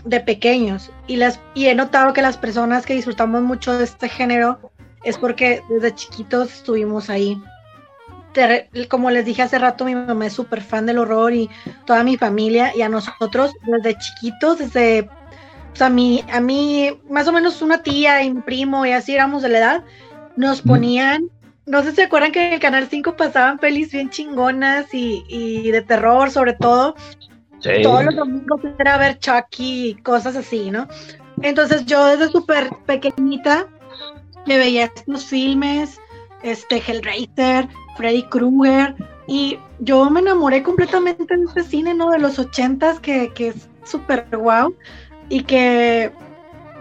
[0.05, 0.91] de pequeños.
[1.07, 4.59] Y, las, y he notado que las personas que disfrutamos mucho de este género
[5.03, 7.37] es porque desde chiquitos estuvimos ahí
[8.89, 11.49] como les dije hace rato, mi mamá es súper fan del horror y
[11.87, 15.09] toda mi familia y a nosotros desde chiquitos, desde,
[15.75, 19.15] sea, a mí, a mí, más o menos una tía y un primo y así
[19.15, 19.85] éramos de la edad,
[20.37, 21.31] nos ponían,
[21.67, 25.25] no sé si se acuerdan que en el Canal 5 pasaban pelis bien chingonas y,
[25.29, 26.95] y de terror sobre todo.
[27.83, 30.87] Todos los domingos era ver Chucky y cosas así, ¿no?
[31.41, 33.67] Entonces yo desde súper pequeñita
[34.47, 35.99] me veía estos filmes,
[36.43, 37.67] este Hellraiser,
[37.97, 38.95] Freddy Krueger,
[39.27, 42.11] y yo me enamoré completamente de este cine, ¿no?
[42.11, 44.75] De los ochentas, que, que es súper guau,
[45.29, 46.13] y que,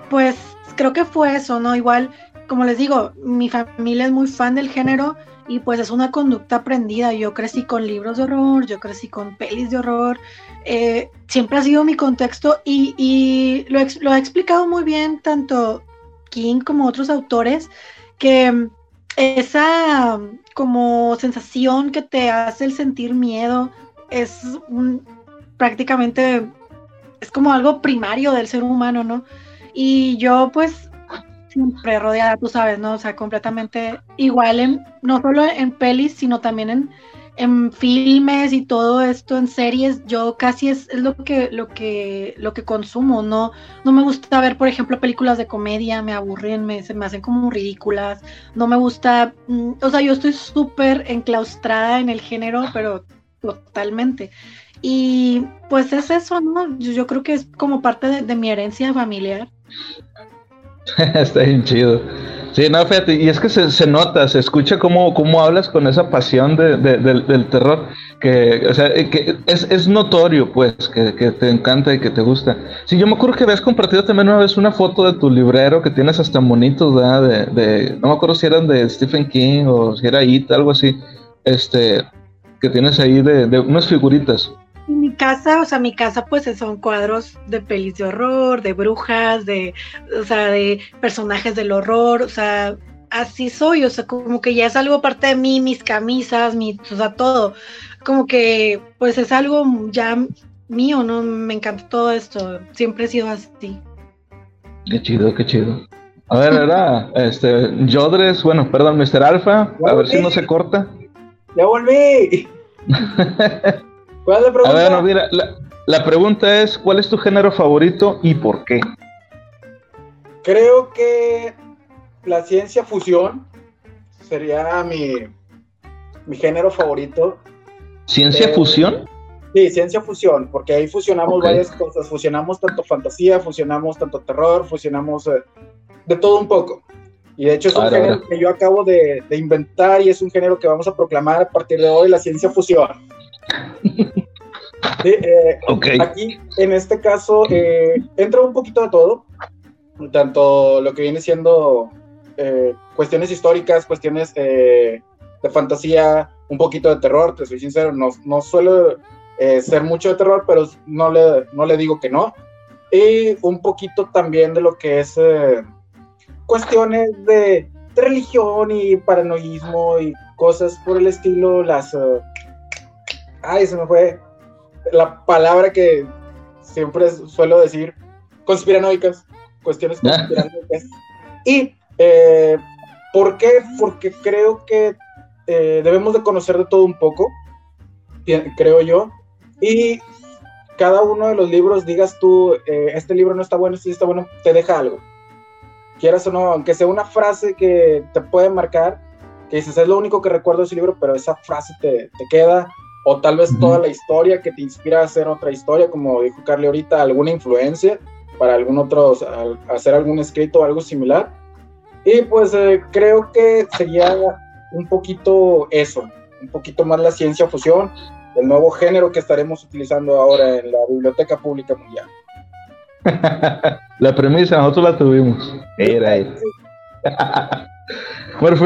[0.09, 0.35] pues,
[0.75, 1.75] creo que fue eso, ¿no?
[1.75, 2.09] Igual,
[2.47, 5.15] como les digo, mi familia es muy fan del género,
[5.47, 7.13] y pues es una conducta aprendida.
[7.13, 10.19] Yo crecí con libros de horror, yo crecí con pelis de horror,
[10.65, 15.83] eh, siempre ha sido mi contexto y, y lo, lo, ha explicado muy bien tanto
[16.29, 17.69] King como otros autores,
[18.17, 18.69] que
[19.15, 20.19] esa
[20.53, 23.71] como sensación que te hace el sentir miedo
[24.09, 25.05] es un,
[25.57, 26.47] prácticamente
[27.21, 29.23] es como algo primario del ser humano, ¿no?
[29.73, 30.89] Y yo pues
[31.49, 32.93] siempre rodeada, tú sabes, ¿no?
[32.93, 36.89] O sea, completamente igual en, no solo en pelis, sino también en,
[37.35, 42.35] en filmes y todo esto, en series, yo casi es, es, lo que lo que
[42.37, 43.51] lo que consumo, no
[43.83, 47.21] no me gusta ver, por ejemplo, películas de comedia, me aburren, me se me hacen
[47.21, 48.21] como ridículas,
[48.55, 53.05] no me gusta, mm, o sea, yo estoy súper enclaustrada en el género, pero
[53.41, 54.29] totalmente.
[54.81, 56.77] Y pues es eso, ¿no?
[56.77, 59.47] Yo, yo creo que es como parte de, de mi herencia familiar.
[60.97, 62.01] Está bien chido.
[62.53, 65.87] Sí, no, fíjate, y es que se, se nota, se escucha cómo, cómo hablas con
[65.87, 67.87] esa pasión de, de, del terror,
[68.19, 72.11] que, o sea, eh, que es, es notorio, pues, que, que, te encanta y que
[72.11, 72.55] te gusta.
[72.85, 75.81] Sí, yo me acuerdo que habías compartido también una vez una foto de tu librero
[75.81, 77.23] que tienes hasta monitos, ¿verdad?
[77.23, 80.69] De, de, no me acuerdo si eran de Stephen King o si era It, algo
[80.69, 80.95] así,
[81.45, 82.03] este,
[82.61, 84.53] que tienes ahí de, de unas figuritas.
[84.87, 89.45] Mi casa, o sea, mi casa pues son cuadros de pelis de horror, de brujas,
[89.45, 89.73] de,
[90.19, 92.75] o sea, de personajes del horror, o sea,
[93.09, 96.77] así soy, o sea, como que ya es algo parte de mí, mis camisas, mi,
[96.91, 97.53] o sea, todo,
[98.03, 100.17] como que pues es algo ya
[100.67, 101.21] mío, ¿no?
[101.21, 103.79] Me encanta todo esto, siempre he sido así.
[104.85, 105.87] Qué chido, qué chido.
[106.29, 109.23] A ver, era este, Jodres, bueno, perdón, Mr.
[109.23, 110.87] Alpha, a ver si no se corta.
[111.55, 112.47] ¡Ya volví!
[114.25, 114.77] ¿Cuál es la pregunta?
[114.77, 115.29] A ver, no, mira,
[115.85, 118.79] la, pregunta es, ¿cuál es tu género favorito y por qué?
[120.43, 121.53] Creo que
[122.25, 123.45] la ciencia fusión
[124.21, 125.13] sería mi,
[126.25, 127.37] mi género favorito.
[128.05, 129.09] ¿Ciencia eh, fusión?
[129.53, 135.27] Sí, ciencia fusión, porque ahí fusionamos varias cosas, fusionamos tanto fantasía, fusionamos tanto terror, fusionamos
[135.27, 135.43] eh,
[136.05, 136.81] de todo un poco.
[137.37, 140.57] Y de hecho es un género que yo acabo de, inventar y es un género
[140.57, 142.87] que vamos a proclamar a partir de hoy, la ciencia fusión.
[145.05, 145.59] Eh,
[145.99, 149.25] aquí, en este caso, eh, entra un poquito de todo,
[150.11, 151.89] tanto lo que viene siendo
[152.37, 155.01] eh, cuestiones históricas, cuestiones de
[155.51, 158.97] fantasía, un poquito de terror, te soy sincero, no, no suelo
[159.37, 162.33] ser mucho de terror, pero no le, no le digo que no.
[162.91, 165.19] Y un poquito también de lo que es
[166.45, 171.93] cuestiones de, religión y paranoísmo y cosas por el estilo, las...
[171.93, 172.21] Eh,
[173.43, 174.19] ay, se me fue
[174.91, 176.05] la palabra que
[176.61, 177.93] siempre suelo decir,
[178.45, 179.25] conspiranoicas,
[179.63, 180.85] cuestiones conspiranoicas.
[181.45, 182.57] y, eh,
[183.13, 183.63] ¿por qué?
[183.79, 184.95] Porque creo que
[185.47, 187.29] eh, debemos de conocer de todo un poco,
[188.57, 189.11] creo yo,
[189.61, 189.99] y
[190.77, 194.27] cada uno de los libros, digas tú, este libro no está bueno, este está bueno,
[194.43, 194.99] te deja algo
[196.03, 198.99] quieras o no, aunque sea una frase que te puede marcar,
[199.49, 202.25] que dices, es lo único que recuerdo de ese libro, pero esa frase te, te
[202.29, 202.67] queda,
[203.03, 206.41] o tal vez toda la historia que te inspira a hacer otra historia, como dijo
[206.45, 207.99] Carly ahorita, alguna influencia
[208.37, 209.13] para algún otro,
[209.69, 211.29] hacer algún escrito o algo similar.
[212.05, 214.15] Y pues eh, creo que sería
[214.71, 216.09] un poquito eso,
[216.41, 217.91] un poquito más la ciencia fusión,
[218.35, 222.05] el nuevo género que estaremos utilizando ahora en la Biblioteca Pública Mundial.
[223.99, 225.55] la premisa nosotros la tuvimos.
[225.77, 226.33] Era ahí.
[228.41, 228.57] bueno,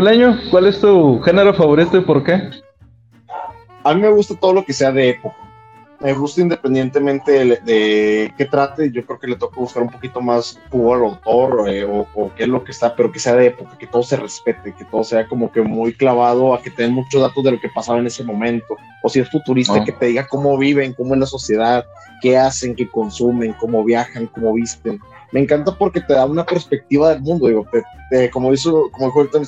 [0.52, 2.50] ¿cuál es tu género favorito y por qué?
[3.88, 5.48] A mí me gusta todo lo que sea de época
[6.00, 10.60] me gusta independientemente de, qué trate, yo creo que le toca buscar un poquito más
[10.70, 13.78] puro al autor eh, o, qué es lo que está, pero que sea de época,
[13.78, 16.94] que todo se respete, que todo sea como que muy clavado a que te den
[16.94, 19.84] muchos datos de lo que pasaba en ese momento, o si es futurista, ah.
[19.84, 21.84] que te diga cómo viven, cómo es la sociedad,
[22.22, 25.00] qué hacen, qué consumen, cómo viajan, cómo visten.
[25.32, 27.66] Me encanta porque te da una perspectiva del mundo, digo,
[28.32, 29.40] como hizo, como dijo ahorita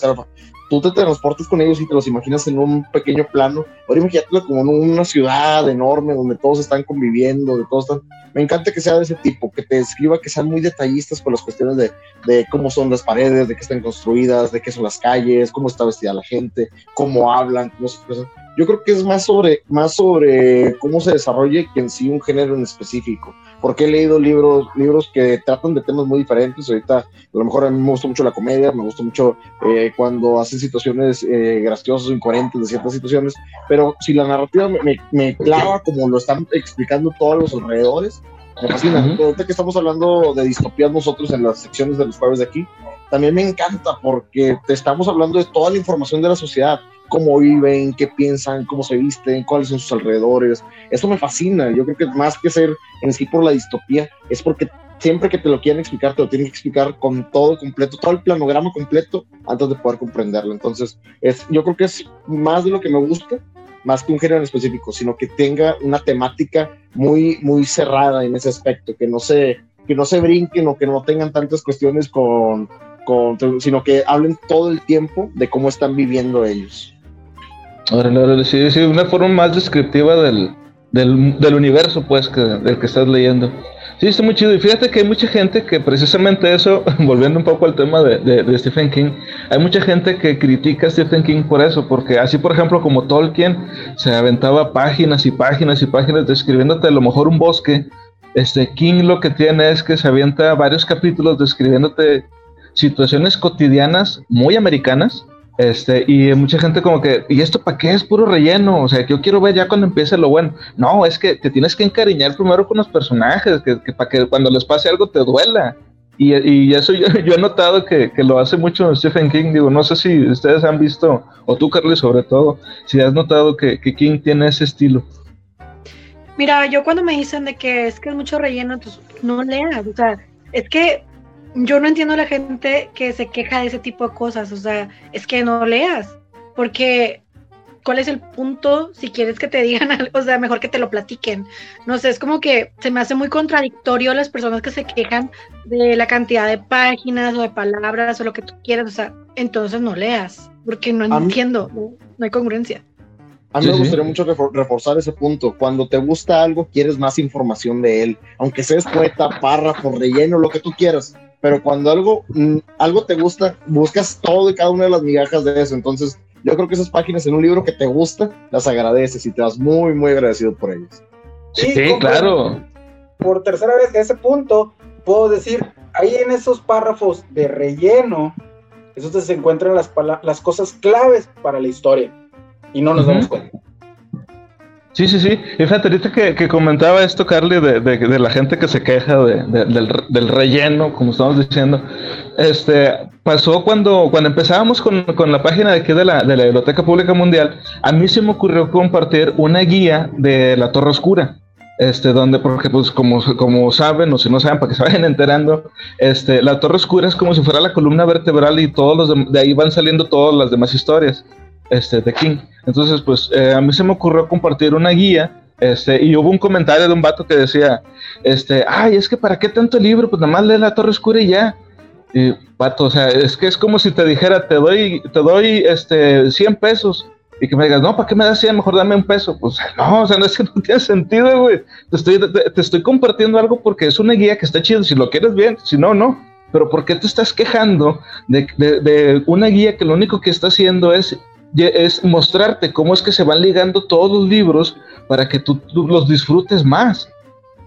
[0.69, 3.65] tú te transportas con ellos y te los imaginas en un pequeño plano.
[3.87, 8.01] Ahora imagínate como en una ciudad enorme donde todos están conviviendo, de todos están.
[8.33, 11.33] Me encanta que sea de ese tipo, que te describa, que sean muy detallistas con
[11.33, 11.91] las cuestiones de,
[12.27, 15.67] de cómo son las paredes, de qué están construidas, de qué son las calles, cómo
[15.67, 18.27] está vestida la gente, cómo hablan, cómo se expresan.
[18.55, 22.21] Yo creo que es más sobre, más sobre cómo se desarrolle que en sí un
[22.21, 26.69] género en específico porque he leído libros, libros que tratan de temas muy diferentes.
[26.69, 29.91] Ahorita, a lo mejor a mí me gusta mucho la comedia, me gusta mucho eh,
[29.95, 33.33] cuando hacen situaciones eh, graciosas o incoherentes de ciertas situaciones,
[33.67, 38.21] pero si la narrativa me, me, clava como lo están explicando todos los alrededores,
[38.61, 38.99] me fascina.
[39.19, 42.67] Ahorita que estamos hablando de distopías nosotros en las secciones de los jueves de aquí,
[43.09, 47.39] también me encanta porque te estamos hablando de toda la información de la sociedad cómo
[47.39, 50.63] viven, qué piensan, cómo se visten, cuáles son sus alrededores.
[50.91, 51.71] Eso me fascina.
[51.75, 54.69] Yo creo que más que ser en sí por la distopía, es porque
[54.99, 58.11] siempre que te lo quieren explicar, te lo tienen que explicar con todo completo, todo
[58.11, 60.53] el planograma completo antes de poder comprenderlo.
[60.53, 63.39] Entonces, es, yo creo que es más de lo que me gusta,
[63.83, 68.35] más que un género en específico, sino que tenga una temática muy, muy cerrada en
[68.35, 72.09] ese aspecto, que no se, que no se brinquen o que no tengan tantas cuestiones
[72.09, 72.69] con,
[73.05, 76.93] con sino que hablen todo el tiempo de cómo están viviendo ellos.
[78.43, 80.51] Sí, sí, una forma más descriptiva del,
[80.91, 83.51] del, universo, pues, que, del que estás leyendo.
[83.99, 84.53] Sí, está muy chido.
[84.53, 88.43] Y fíjate que hay mucha gente que precisamente eso, volviendo un poco al tema de,
[88.43, 89.11] de, Stephen King,
[89.49, 93.05] hay mucha gente que critica a Stephen King por eso, porque así, por ejemplo, como
[93.05, 93.57] Tolkien
[93.95, 97.87] se aventaba páginas y páginas y páginas describiéndote a lo mejor un bosque,
[98.35, 102.23] este King lo que tiene es que se avienta varios capítulos describiéndote
[102.73, 105.25] situaciones cotidianas muy americanas,
[105.59, 108.81] este, y mucha gente como que, ¿y esto para qué es puro relleno?
[108.81, 110.53] O sea, que yo quiero ver ya cuando empiece lo bueno.
[110.77, 114.49] No, es que te tienes que encariñar primero con los personajes, que, para que cuando
[114.49, 115.75] les pase algo te duela.
[116.17, 119.51] Y, y eso yo, he notado que, que, lo hace mucho Stephen King.
[119.51, 123.57] Digo, no sé si ustedes han visto, o tú, Carly, sobre todo, si has notado
[123.57, 125.03] que, que King tiene ese estilo.
[126.37, 129.85] Mira, yo cuando me dicen de que es que es mucho relleno, entonces no leas.
[129.85, 130.19] O sea,
[130.53, 131.03] es que
[131.55, 134.57] yo no entiendo a la gente que se queja de ese tipo de cosas, o
[134.57, 136.15] sea, es que no leas,
[136.55, 137.21] porque
[137.83, 140.79] cuál es el punto si quieres que te digan algo, o sea, mejor que te
[140.79, 141.45] lo platiquen.
[141.85, 145.31] No sé, es como que se me hace muy contradictorio las personas que se quejan
[145.65, 149.13] de la cantidad de páginas o de palabras o lo que tú quieras, o sea,
[149.35, 152.83] entonces no leas, porque no entiendo, no, hay congruencia.
[153.51, 154.23] A mí me gustaría mucho
[154.53, 155.55] reforzar ese punto.
[155.57, 160.49] Cuando te gusta algo, quieres más información de él, aunque seas poeta, párrafo, relleno, lo
[160.49, 164.85] que tú quieras pero cuando algo, mm, algo te gusta, buscas todo y cada una
[164.85, 165.75] de las migajas de eso.
[165.75, 169.31] Entonces, yo creo que esas páginas en un libro que te gusta, las agradeces y
[169.31, 171.03] te vas muy, muy agradecido por ellas.
[171.53, 172.63] Sí, claro.
[173.17, 174.73] Por tercera vez, de ese punto,
[175.03, 178.33] puedo decir, ahí en esos párrafos de relleno,
[178.95, 179.91] eso se encuentran las,
[180.23, 182.13] las cosas claves para la historia
[182.73, 183.59] y no nos damos cuenta.
[184.99, 185.39] Sí, sí, sí.
[185.57, 190.93] Y fíjate, ahorita que, comentaba esto, Carly, de, la gente que se queja del, relleno,
[190.93, 191.81] como estamos diciendo,
[192.37, 196.83] este, pasó cuando, cuando empezábamos con, la página de aquí de la, de la Biblioteca
[196.83, 201.37] Pública Mundial, a mí se me ocurrió compartir una guía de la Torre Oscura.
[201.77, 205.05] Este, donde, porque pues como, como saben, o si no saben, para que se vayan
[205.05, 209.31] enterando, este, la Torre Oscura es como si fuera la columna vertebral y todos los
[209.31, 211.23] de ahí van saliendo todas las demás historias
[211.69, 212.37] este, de King.
[212.65, 216.37] Entonces, pues eh, a mí se me ocurrió compartir una guía este, y hubo un
[216.37, 217.81] comentario de un vato que decía,
[218.23, 221.19] este, ay, es que para qué tanto libro, pues nada más lee la Torre Oscura
[221.19, 221.55] y ya.
[222.13, 225.63] Y vato, o sea, es que es como si te dijera, te doy, te doy
[225.67, 227.07] este 100 pesos
[227.41, 228.55] y que me digas, no, ¿para qué me das 100?
[228.55, 229.37] Mejor dame un peso.
[229.37, 231.61] Pues no, o sea, no es que no tiene sentido, güey.
[231.89, 234.83] Te estoy, te, estoy compartiendo algo porque es una guía que está chido.
[234.83, 236.19] Si lo quieres bien, si no, no.
[236.51, 240.31] Pero ¿por qué te estás quejando de, de, de una guía que lo único que
[240.31, 241.19] está haciendo es
[241.55, 244.77] es mostrarte cómo es que se van ligando todos los libros
[245.07, 247.09] para que tú, los disfrutes más.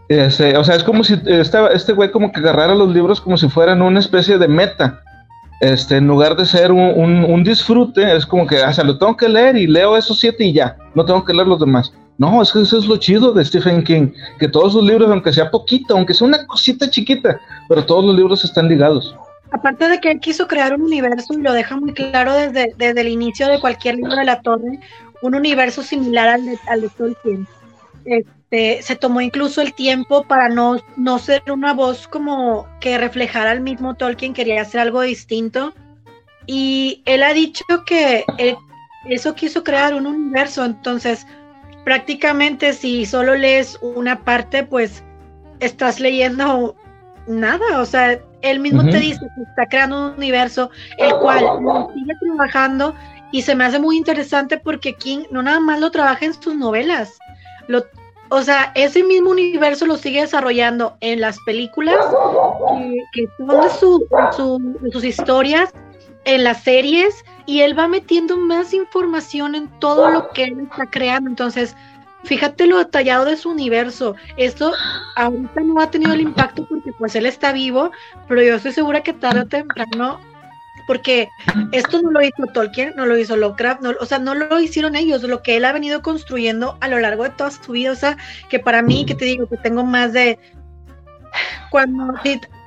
[0.09, 0.31] o
[0.65, 4.01] sea, es como si este güey como que agarrara los libros como si fueran una
[4.01, 5.01] especie de meta.
[5.61, 9.29] Este, en lugar de ser un, disfrute, es como que, o sea, lo tengo que
[9.29, 11.93] leer y leo esos siete y ya, no tengo que leer los demás.
[12.19, 14.09] No, es que eso es lo chido de Stephen King,
[14.39, 18.17] que todos sus libros, aunque sea poquito, aunque sea una cosita chiquita, pero todos los
[18.17, 19.15] libros están ligados.
[19.53, 23.01] Aparte de que él quiso crear un universo y lo deja muy claro desde, desde
[23.03, 24.81] el inicio de cualquier libro de la torre,
[25.21, 27.47] un universo similar al de, Tolkien.
[28.05, 33.51] Este, se tomó incluso el tiempo para no, no ser una voz como que reflejara
[33.51, 35.75] al mismo Tolkien, quería hacer algo distinto.
[36.47, 38.25] Y él ha dicho que
[39.05, 41.27] eso quiso crear un universo, entonces
[41.85, 45.05] prácticamente si solo lees una parte, pues
[45.61, 46.75] estás leyendo
[47.27, 51.45] nada, o sea, él mismo te dice que está creando un universo, el cual
[51.95, 52.95] sigue trabajando
[53.31, 56.55] y se me hace muy interesante porque King no nada más lo trabaja en sus
[56.55, 57.19] novelas,
[57.69, 57.85] lo,
[58.33, 61.99] o sea, ese mismo universo lo sigue desarrollando en las películas,
[63.13, 63.29] que,
[64.37, 65.71] son sus historias,
[66.25, 70.87] en las series, y él va metiendo más información en todo lo que él está
[70.87, 71.77] creando, entonces
[72.25, 74.17] fíjate lo detallado de su universo.
[74.37, 74.73] Esto
[75.17, 77.91] ahorita no ha tenido el impacto porque pues él está vivo,
[78.29, 80.21] pero yo estoy segura que tarde o temprano,
[80.87, 81.29] porque
[81.73, 85.23] esto no lo hizo Tolkien, no lo hizo Lovecraft, o sea, no lo hicieron ellos,
[85.23, 88.17] lo que él ha venido construyendo a lo largo de toda su vida, o sea,
[88.49, 90.39] que para mí, que te digo, que tengo más de,
[91.71, 92.15] cuando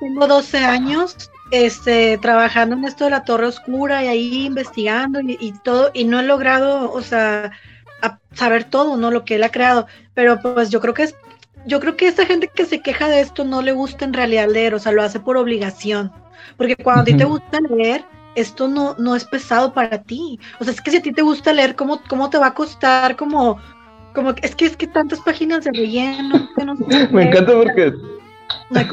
[0.00, 5.36] tengo 12 años, este, trabajando en esto de la Torre Oscura y ahí investigando y,
[5.40, 7.52] y todo, y no he logrado, o sea,
[8.02, 9.10] a saber todo, ¿no?
[9.10, 9.86] Lo que él ha creado.
[10.14, 11.14] Pero pues yo creo que es,
[11.66, 14.48] yo creo que esta gente que se queja de esto no le gusta en realidad
[14.48, 16.12] leer, o sea, lo hace por obligación.
[16.56, 20.38] Porque cuando a ti te gusta leer, esto no, no es pesado para ti.
[20.60, 22.54] O sea, es que si a ti te gusta leer, ¿cómo, cómo te va a
[22.54, 23.16] costar?
[23.16, 23.58] Como,
[24.14, 26.48] como es que es que tantas páginas de relleno.
[27.10, 27.92] Me encanta porque.
[28.70, 28.86] No hay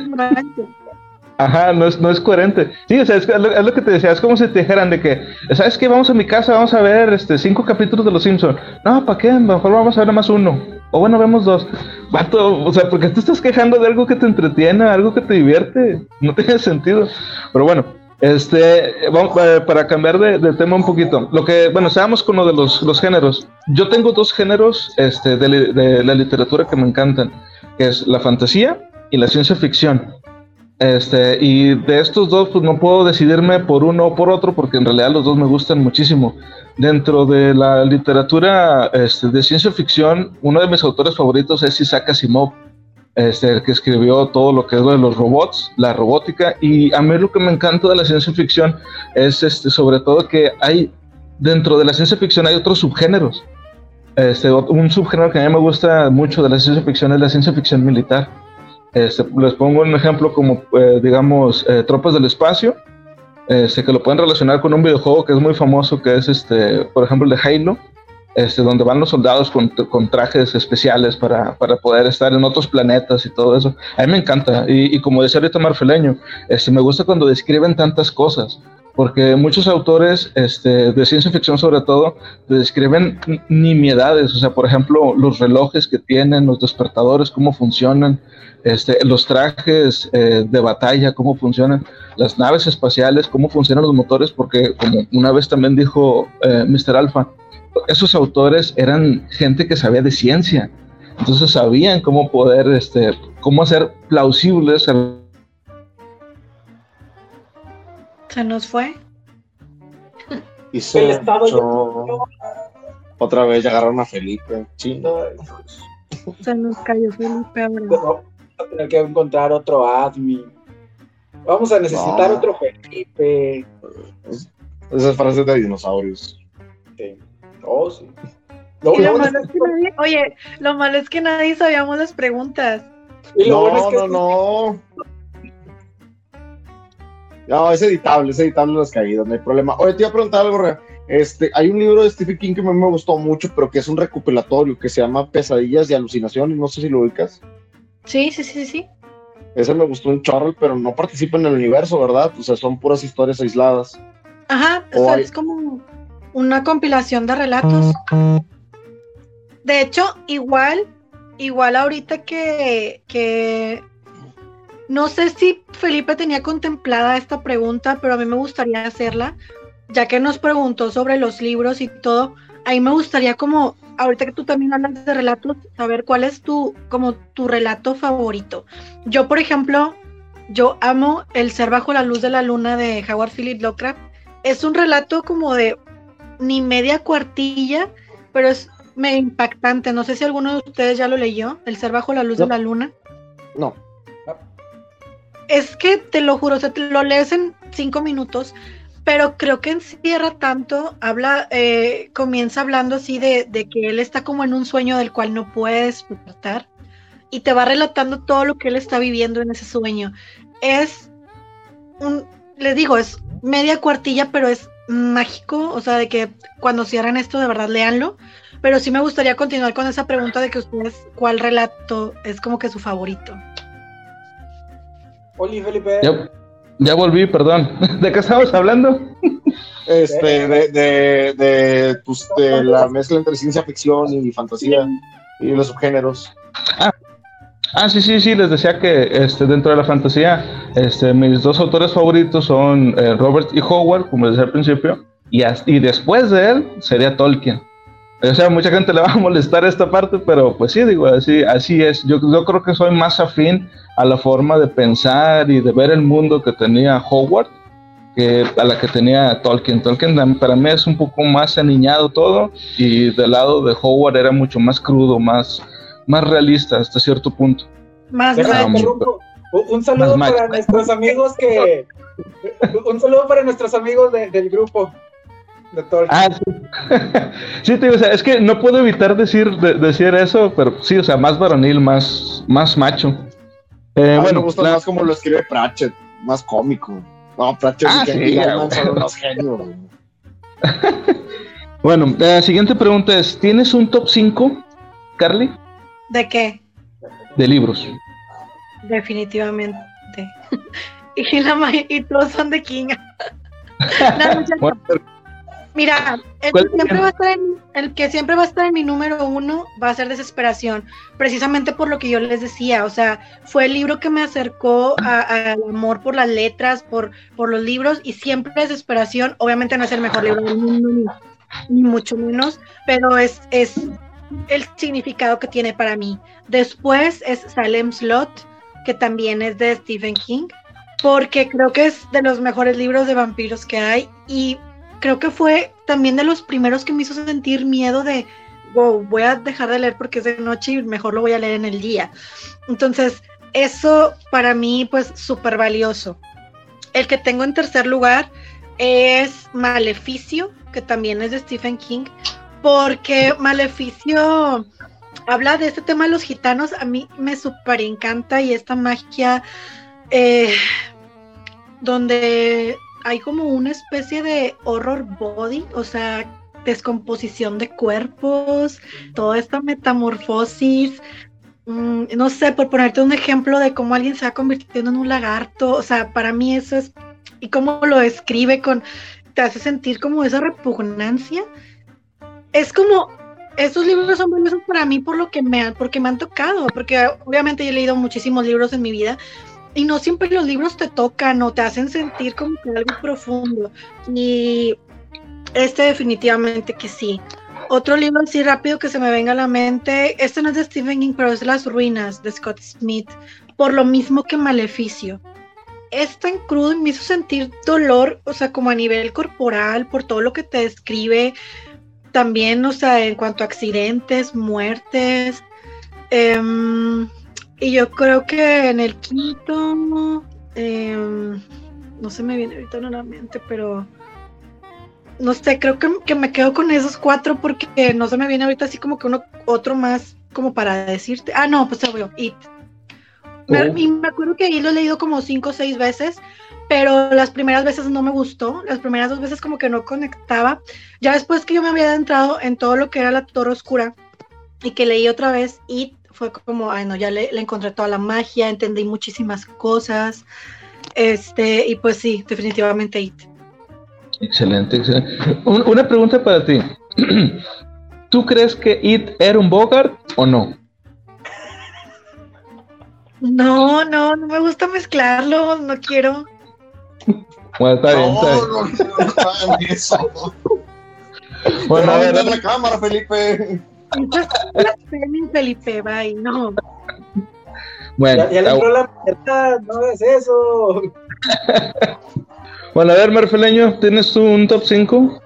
[1.37, 2.71] Ajá, no es, no es coherente.
[2.87, 5.25] Sí, o sea, es, lo, que te decía, es como si te dijeran de que,
[5.51, 5.87] ¿sabes qué?
[5.87, 8.57] Vamos a mi casa, vamos a ver este cinco capítulos de Los Simpsons.
[8.85, 9.31] No, ¿para qué?
[9.33, 10.59] Mejor vamos a ver más uno.
[10.91, 11.67] O bueno, vemos dos.
[12.11, 15.33] Vato, o sea, porque tú estás quejando de algo que te entretiene, algo que te
[15.33, 16.05] divierte.
[16.21, 17.07] No tiene sentido.
[17.51, 17.83] Pero bueno,
[18.21, 21.29] este, vamos, eh, para cambiar de, tema un poquito.
[21.31, 23.47] Lo que, bueno, seamos con lo de los, los géneros.
[23.67, 27.31] Yo tengo dos géneros este, de, de la literatura que me encantan,
[27.77, 28.77] que es la fantasía
[29.09, 30.13] y la ciencia ficción.
[30.83, 34.75] Este, y de estos dos, pues no puedo decidirme por uno o por otro, porque
[34.75, 36.35] en realidad los dos me gustan muchísimo.
[36.77, 42.09] Dentro de la literatura este, de ciencia ficción, uno de mis autores favoritos es Isaac
[42.09, 42.51] Asimov,
[43.15, 47.01] este, el que escribió todo lo que es de los robots, la robótica, y a
[47.01, 48.75] mí lo que me encanta de la ciencia ficción
[49.15, 50.91] es este, sobre todo que hay,
[51.39, 53.45] dentro de la ciencia ficción hay otros subgéneros.
[54.17, 57.29] Este, un subgénero que a mí me gusta mucho de la ciencia ficción es la
[57.29, 58.42] ciencia ficción militar
[58.93, 62.75] este, les pongo un ejemplo como, eh, digamos, eh, Tropas del Espacio,
[63.47, 66.85] este, que lo pueden relacionar con un videojuego que es muy famoso, que es, este,
[66.85, 67.77] por ejemplo, el de Halo.
[68.35, 72.65] este, donde van los soldados con, con trajes especiales para, para, poder estar en otros
[72.65, 73.75] planetas y todo eso.
[73.95, 74.65] A mí me encanta.
[74.67, 76.17] Y, y como decía ahorita Marfeleño,
[76.49, 78.59] este, me gusta cuando describen tantas cosas
[78.95, 82.15] porque muchos autores este, de ciencia ficción sobre todo
[82.47, 83.19] describen
[83.49, 88.19] nimiedades, o sea, por ejemplo, los relojes que tienen, los despertadores, cómo funcionan,
[88.63, 91.83] este, los trajes eh, de batalla, cómo funcionan,
[92.17, 96.95] las naves espaciales, cómo funcionan los motores, porque como una vez también dijo eh, Mr.
[96.95, 97.27] Alpha,
[97.87, 100.69] esos autores eran gente que sabía de ciencia,
[101.17, 104.87] entonces sabían cómo poder, este, cómo hacer plausibles
[108.33, 108.95] Se nos fue.
[110.71, 111.21] Y se
[113.19, 114.65] Otra vez agarraron a Felipe.
[114.75, 117.85] Se nos cayó Felipe ahora.
[117.85, 118.23] Vamos
[118.57, 120.51] a tener que encontrar otro admin.
[121.45, 123.67] Vamos a necesitar otro Felipe.
[124.91, 126.39] Esas frases de dinosaurios.
[126.97, 127.15] Sí.
[127.63, 128.09] Oh, sí.
[128.81, 132.83] Lo, lo malo es que nadie, oye, lo malo es que nadie sabíamos las preguntas.
[133.47, 134.73] no, bueno es que no, no.
[134.73, 135.12] No,
[137.47, 139.75] es editable, es editable las caídas, no hay problema.
[139.77, 140.77] Oye, te iba a preguntar algo,
[141.07, 143.79] Este, hay un libro de Stephen King que a mí me gustó mucho, pero que
[143.79, 147.41] es un recopilatorio que se llama Pesadillas y Alucinaciones, no sé si lo ubicas.
[148.05, 148.87] Sí, sí, sí, sí.
[149.55, 152.31] Ese me gustó un chorro, pero no participa en el universo, ¿verdad?
[152.39, 153.99] O sea, son puras historias aisladas.
[154.47, 155.81] Ajá, o sea, es como
[156.33, 157.93] una compilación de relatos.
[159.63, 160.87] De hecho, igual,
[161.37, 163.83] igual ahorita que, que
[164.89, 169.35] no sé si Felipe tenía contemplada esta pregunta, pero a mí me gustaría hacerla,
[169.89, 172.35] ya que nos preguntó sobre los libros y todo.
[172.65, 176.73] Ahí me gustaría como, ahorita que tú también hablas de relatos, saber cuál es tu,
[176.89, 178.65] como tu relato favorito.
[179.05, 179.95] Yo, por ejemplo,
[180.49, 183.99] yo amo El ser bajo la luz de la luna de Howard Philip Lovecraft.
[184.43, 185.77] Es un relato como de
[186.39, 187.89] ni media cuartilla,
[188.33, 189.93] pero es me impactante.
[189.93, 192.47] No sé si alguno de ustedes ya lo leyó, El ser bajo la luz de
[192.47, 192.91] la luna.
[193.55, 193.73] No
[195.47, 198.53] es que te lo juro, o sea, te lo lees en cinco minutos,
[199.03, 204.43] pero creo que encierra tanto, habla, eh, comienza hablando así de, que él está como
[204.43, 206.67] en un sueño del cual no puedes despertar
[207.29, 210.13] y te va relatando todo lo que él está viviendo en ese sueño.
[210.61, 211.09] Es
[211.99, 212.25] un,
[212.57, 216.29] les digo, es media cuartilla, pero es mágico, o sea, de que
[216.59, 218.17] cuando cierran esto de verdad leanlo,
[218.61, 222.59] pero sí me gustaría continuar con esa pregunta de que ustedes, ¿cuál relato es como
[222.59, 223.35] que su favorito?
[225.37, 225.99] Hola, Felipe.
[226.79, 227.69] Ya, volví, perdón.
[228.01, 228.99] ¿De qué estamos hablando?
[229.87, 234.87] Este, de, de, de, pues, de la mezcla entre ciencia ficción y fantasía
[235.39, 236.31] y los subgéneros.
[236.79, 236.91] Ah,
[237.73, 241.59] ah, sí, sí, sí, les decía que este, dentro de la fantasía, este, mis dos
[241.59, 246.29] autores favoritos son eh, Robert y Howard, como les decía al principio, y, y después
[246.29, 247.61] de él sería Tolkien.
[248.23, 251.43] O sea, mucha gente le va a molestar esta parte, pero pues sí, digo, así,
[251.43, 252.03] así es.
[252.03, 255.91] Yo, yo creo que soy más afín a la forma de pensar y de ver
[255.91, 257.47] el mundo que tenía Howard
[258.15, 259.81] que a la que tenía Tolkien.
[259.81, 264.31] Tolkien para mí es un poco más aniñado todo y del lado de Howard era
[264.31, 265.61] mucho más crudo, más,
[266.07, 267.65] más realista hasta cierto punto.
[268.11, 268.37] Más
[269.69, 271.85] un, saludo para nuestros amigos que
[272.85, 274.91] un saludo para nuestros amigos del grupo
[275.73, 276.09] de Tolkien.
[276.11, 276.29] Ah,
[277.63, 277.73] sí.
[277.79, 281.17] sí, o sea, es que no puedo evitar decir, decir eso, pero sí, o sea,
[281.17, 283.17] más varonil, más, más macho.
[283.95, 285.93] Eh, bueno, me gusta más como lo escribe Pratchett,
[286.23, 287.01] más cómico.
[287.37, 288.37] No, Pratchett ah, sí,
[291.83, 294.63] bueno, la siguiente pregunta es: ¿tienes un top 5,
[295.17, 295.51] Carly?
[296.09, 296.61] ¿De qué?
[297.35, 297.87] De libros.
[298.83, 299.77] Definitivamente.
[301.15, 301.57] y, la,
[301.89, 302.87] y todos son de King.
[304.59, 304.71] no,
[305.75, 308.73] Mira, el que, siempre va a estar en, el que siempre va a estar en
[308.73, 310.85] mi número uno va a ser Desesperación,
[311.17, 314.95] precisamente por lo que yo les decía, o sea, fue el libro que me acercó
[314.99, 319.91] al amor por las letras, por, por los libros, y siempre Desesperación, obviamente no es
[319.91, 321.11] el mejor libro del mundo,
[321.69, 323.75] ni, mucho menos, pero es, es
[324.49, 326.19] el significado que tiene para mí.
[326.49, 328.29] Después es Salem Slot,
[328.85, 330.47] que también es de Stephen King,
[331.01, 334.57] porque creo que es de los mejores libros de vampiros que hay, y
[335.03, 338.25] creo que fue también de los primeros que me hizo sentir miedo de,
[338.73, 341.55] voy a dejar de leer porque es de noche y mejor lo voy a leer
[341.55, 342.09] en el día.
[342.69, 346.17] Entonces, eso para mí, pues, súper valioso.
[346.93, 348.31] El que tengo en tercer lugar
[348.77, 352.05] es Maleficio, que también es de Stephen King,
[352.61, 354.65] porque Maleficio
[355.27, 359.43] habla de este tema de los gitanos, a mí me súper encanta y esta magia
[360.11, 360.55] eh,
[361.81, 366.25] donde hay como una especie de horror body, o sea,
[366.65, 368.79] descomposición de cuerpos,
[369.15, 371.01] toda esta metamorfosis.
[371.65, 375.07] Mm, no sé, por ponerte un ejemplo de cómo alguien se va convirtiendo en un
[375.07, 376.91] lagarto, o sea, para mí eso es,
[377.39, 378.83] y cómo lo escribe con,
[379.33, 381.43] te hace sentir como esa repugnancia.
[382.51, 383.09] Es como,
[383.57, 387.07] estos libros son valiosos para mí por lo que me, porque me han tocado, porque
[387.25, 389.17] obviamente yo he leído muchísimos libros en mi vida,
[389.75, 393.71] y no siempre los libros te tocan o te hacen sentir como que algo profundo.
[394.13, 394.75] Y
[395.53, 397.19] este definitivamente que sí.
[397.69, 400.63] Otro libro así rápido que se me venga a la mente, este no es de
[400.63, 403.09] Stephen King, pero es Las Ruinas de Scott Smith,
[403.55, 405.21] por lo mismo que Maleficio.
[405.89, 410.03] Es tan crudo y me hizo sentir dolor, o sea, como a nivel corporal, por
[410.03, 411.33] todo lo que te describe,
[412.11, 415.43] también, o sea, en cuanto a accidentes, muertes.
[416.09, 417.09] Em,
[417.59, 420.23] y yo creo que en el quinto,
[420.55, 421.41] em,
[422.01, 423.85] no se me viene ahorita en la mente, pero
[425.19, 428.65] no sé, creo que, me quedo con esos cuatro porque no se me viene ahorita
[428.65, 431.31] así como que uno, otro más como para decirte.
[431.35, 432.35] Ah, no, pues obvio, It.
[433.47, 433.77] Me, oh.
[433.77, 436.17] y me acuerdo que ahí lo he leído como cinco o seis veces,
[436.69, 440.61] pero las primeras veces no me gustó, las primeras dos veces como que no conectaba.
[441.01, 443.95] Ya después que yo me había adentrado en todo lo que era la Torre Oscura
[444.63, 445.95] y que leí otra vez It,
[446.31, 450.25] fue como, ay no, ya le, le encontré toda la magia, entendí muchísimas cosas.
[450.95, 453.13] Este, y pues sí, definitivamente It.
[454.21, 455.11] Excelente, excelente.
[455.45, 456.59] una pregunta para ti.
[458.09, 460.55] ¿Tú crees que It era un Bogart o no?
[463.19, 466.25] No, no, no me gusta mezclarlo, no quiero.
[467.59, 468.47] Bueno, está bien, está bien.
[468.47, 470.33] No, no, eso.
[471.67, 473.61] Bueno, a ver, la cámara, Felipe.
[475.31, 476.53] Felipe, bye, no.
[477.97, 480.81] Bueno, ya, le entró la puerta, no es eso.
[482.73, 485.21] Bueno, a ver, Marfeleño, ¿tienes tú un top 5?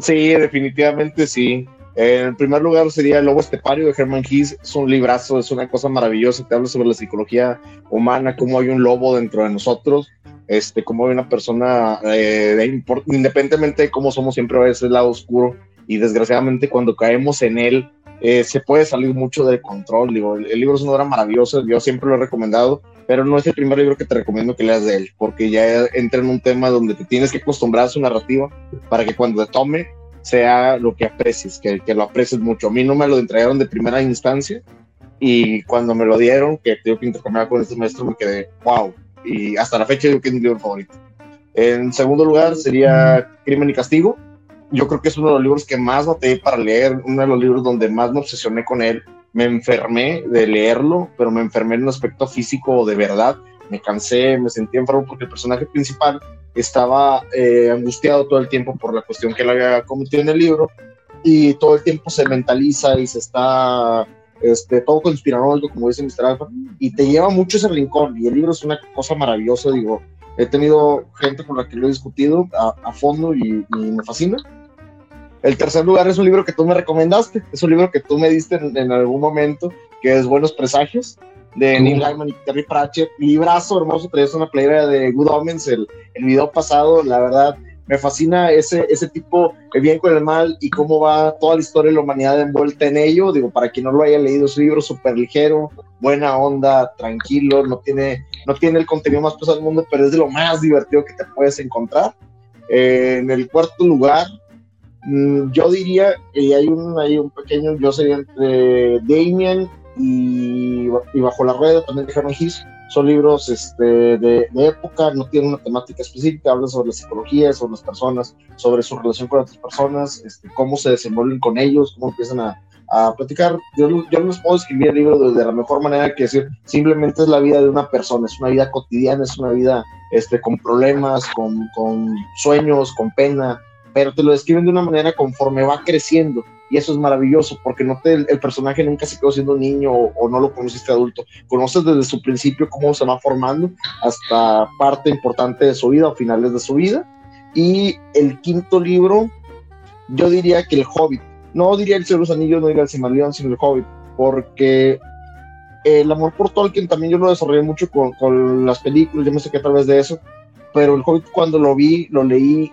[0.00, 1.68] Sí, definitivamente sí.
[1.94, 4.58] En primer lugar sería El Lobo Estepario de Herman Hesse.
[4.60, 6.48] Es un librazo, es una cosa maravillosa.
[6.48, 10.10] Te habla sobre la psicología humana, cómo hay un lobo dentro de nosotros,
[10.48, 15.10] este, cómo hay una persona, eh, independientemente de cómo somos, siempre va a ese lado
[15.10, 15.56] oscuro.
[15.86, 17.90] Y desgraciadamente, cuando caemos en él,
[18.20, 20.16] eh, se puede salir mucho del control.
[20.16, 23.54] El, libro es una obra maravillosa, yo siempre lo he recomendado, pero no es el
[23.54, 26.70] primer libro que te recomiendo que leas de él, porque ya entra en un tema
[26.70, 28.48] donde te tienes que acostumbrar a su narrativa
[28.88, 29.88] para que cuando te tome
[30.22, 32.68] sea lo que aprecies, que, que lo aprecies mucho.
[32.68, 34.62] A mí no me lo entregaron de primera instancia
[35.18, 38.92] y cuando me lo dieron, que tengo que intercambiar con este maestro, me quedé, wow,
[39.24, 40.94] y hasta la fecha digo que es mi libro favorito.
[41.54, 44.16] En segundo lugar sería Crimen y Castigo.
[44.72, 47.26] Yo creo que es uno de los libros que más batallé para leer, uno de
[47.26, 49.02] los libros donde más me obsesioné con él
[49.32, 53.36] me enfermé de leerlo, pero me enfermé en un aspecto físico de verdad.
[53.68, 56.20] Me cansé, me sentí enfermo porque el personaje principal
[56.54, 60.38] estaba eh, angustiado todo el tiempo por la cuestión que él había cometido en el
[60.38, 60.68] libro
[61.22, 64.06] y todo el tiempo se mentaliza y se está
[64.40, 66.26] este, todo conspiranoico, como dice Mr.
[66.26, 66.48] Alpha,
[66.78, 68.16] y te lleva mucho ese rincón.
[68.18, 70.02] Y el libro es una cosa maravillosa, digo.
[70.38, 74.38] He tenido gente con la que lo he discutido a, fondo y, y me fascina
[75.42, 78.18] el tercer lugar es un libro que tú me recomendaste, es un libro que tú
[78.18, 79.72] me diste en, algún momento,
[80.02, 81.18] que es Buenos Presagios,
[81.56, 83.08] de Neil Gaiman y Terry Pratchett.
[83.18, 87.56] Librazo hermoso, traes una playera de Good Omens el, el video pasado, la verdad,
[87.90, 91.60] me fascina ese, ese tipo, el bien con el mal y cómo va toda la
[91.60, 93.32] historia de la humanidad envuelta en ello.
[93.32, 97.66] Digo, para quien no lo haya leído, es un libro súper ligero, buena onda, tranquilo,
[97.66, 100.60] no tiene, no tiene el contenido más pesado del mundo, pero es de lo más
[100.60, 102.14] divertido que te puedes encontrar.
[102.68, 104.28] Eh, en el cuarto lugar,
[105.52, 111.54] yo diría que hay un, hay un pequeño, yo sería entre Damien y, Bajo la
[111.54, 112.64] Rueda, también de Herman Hiss.
[112.90, 117.72] Son libros este, de, época, no tienen una temática específica, hablan sobre la psicología, sobre
[117.72, 122.10] las personas, sobre su relación con otras personas, este, cómo se desenvuelven con ellos, cómo
[122.10, 123.58] empiezan a, a platicar.
[123.76, 127.22] Yo, yo, no les puedo escribir el libro de, la mejor manera que decir, simplemente
[127.22, 130.58] es la vida de una persona, es una vida cotidiana, es una vida este, con
[130.58, 133.60] problemas, con, con sueños, con pena,
[133.92, 136.44] pero te lo describen de una manera conforme va creciendo.
[136.70, 140.28] Y eso es maravilloso, porque no te, el, personaje nunca se quedó siendo niño o,
[140.28, 141.24] no lo conociste adulto.
[141.48, 143.70] Conoces desde su principio cómo se va formando
[144.02, 147.04] hasta parte importante de su vida o finales de su vida.
[147.54, 149.28] Y el quinto libro,
[150.10, 151.22] yo diría que El Hobbit.
[151.54, 153.86] No diría El Señor de los Anillos, no diría El Silmarillion, sino El Hobbit,
[154.16, 155.00] porque
[155.82, 159.40] el amor por Tolkien también yo lo desarrollé mucho con, con las películas, yo me
[159.40, 160.20] sé que a través de eso,
[160.72, 162.70] pero El Hobbit cuando lo vi, lo leí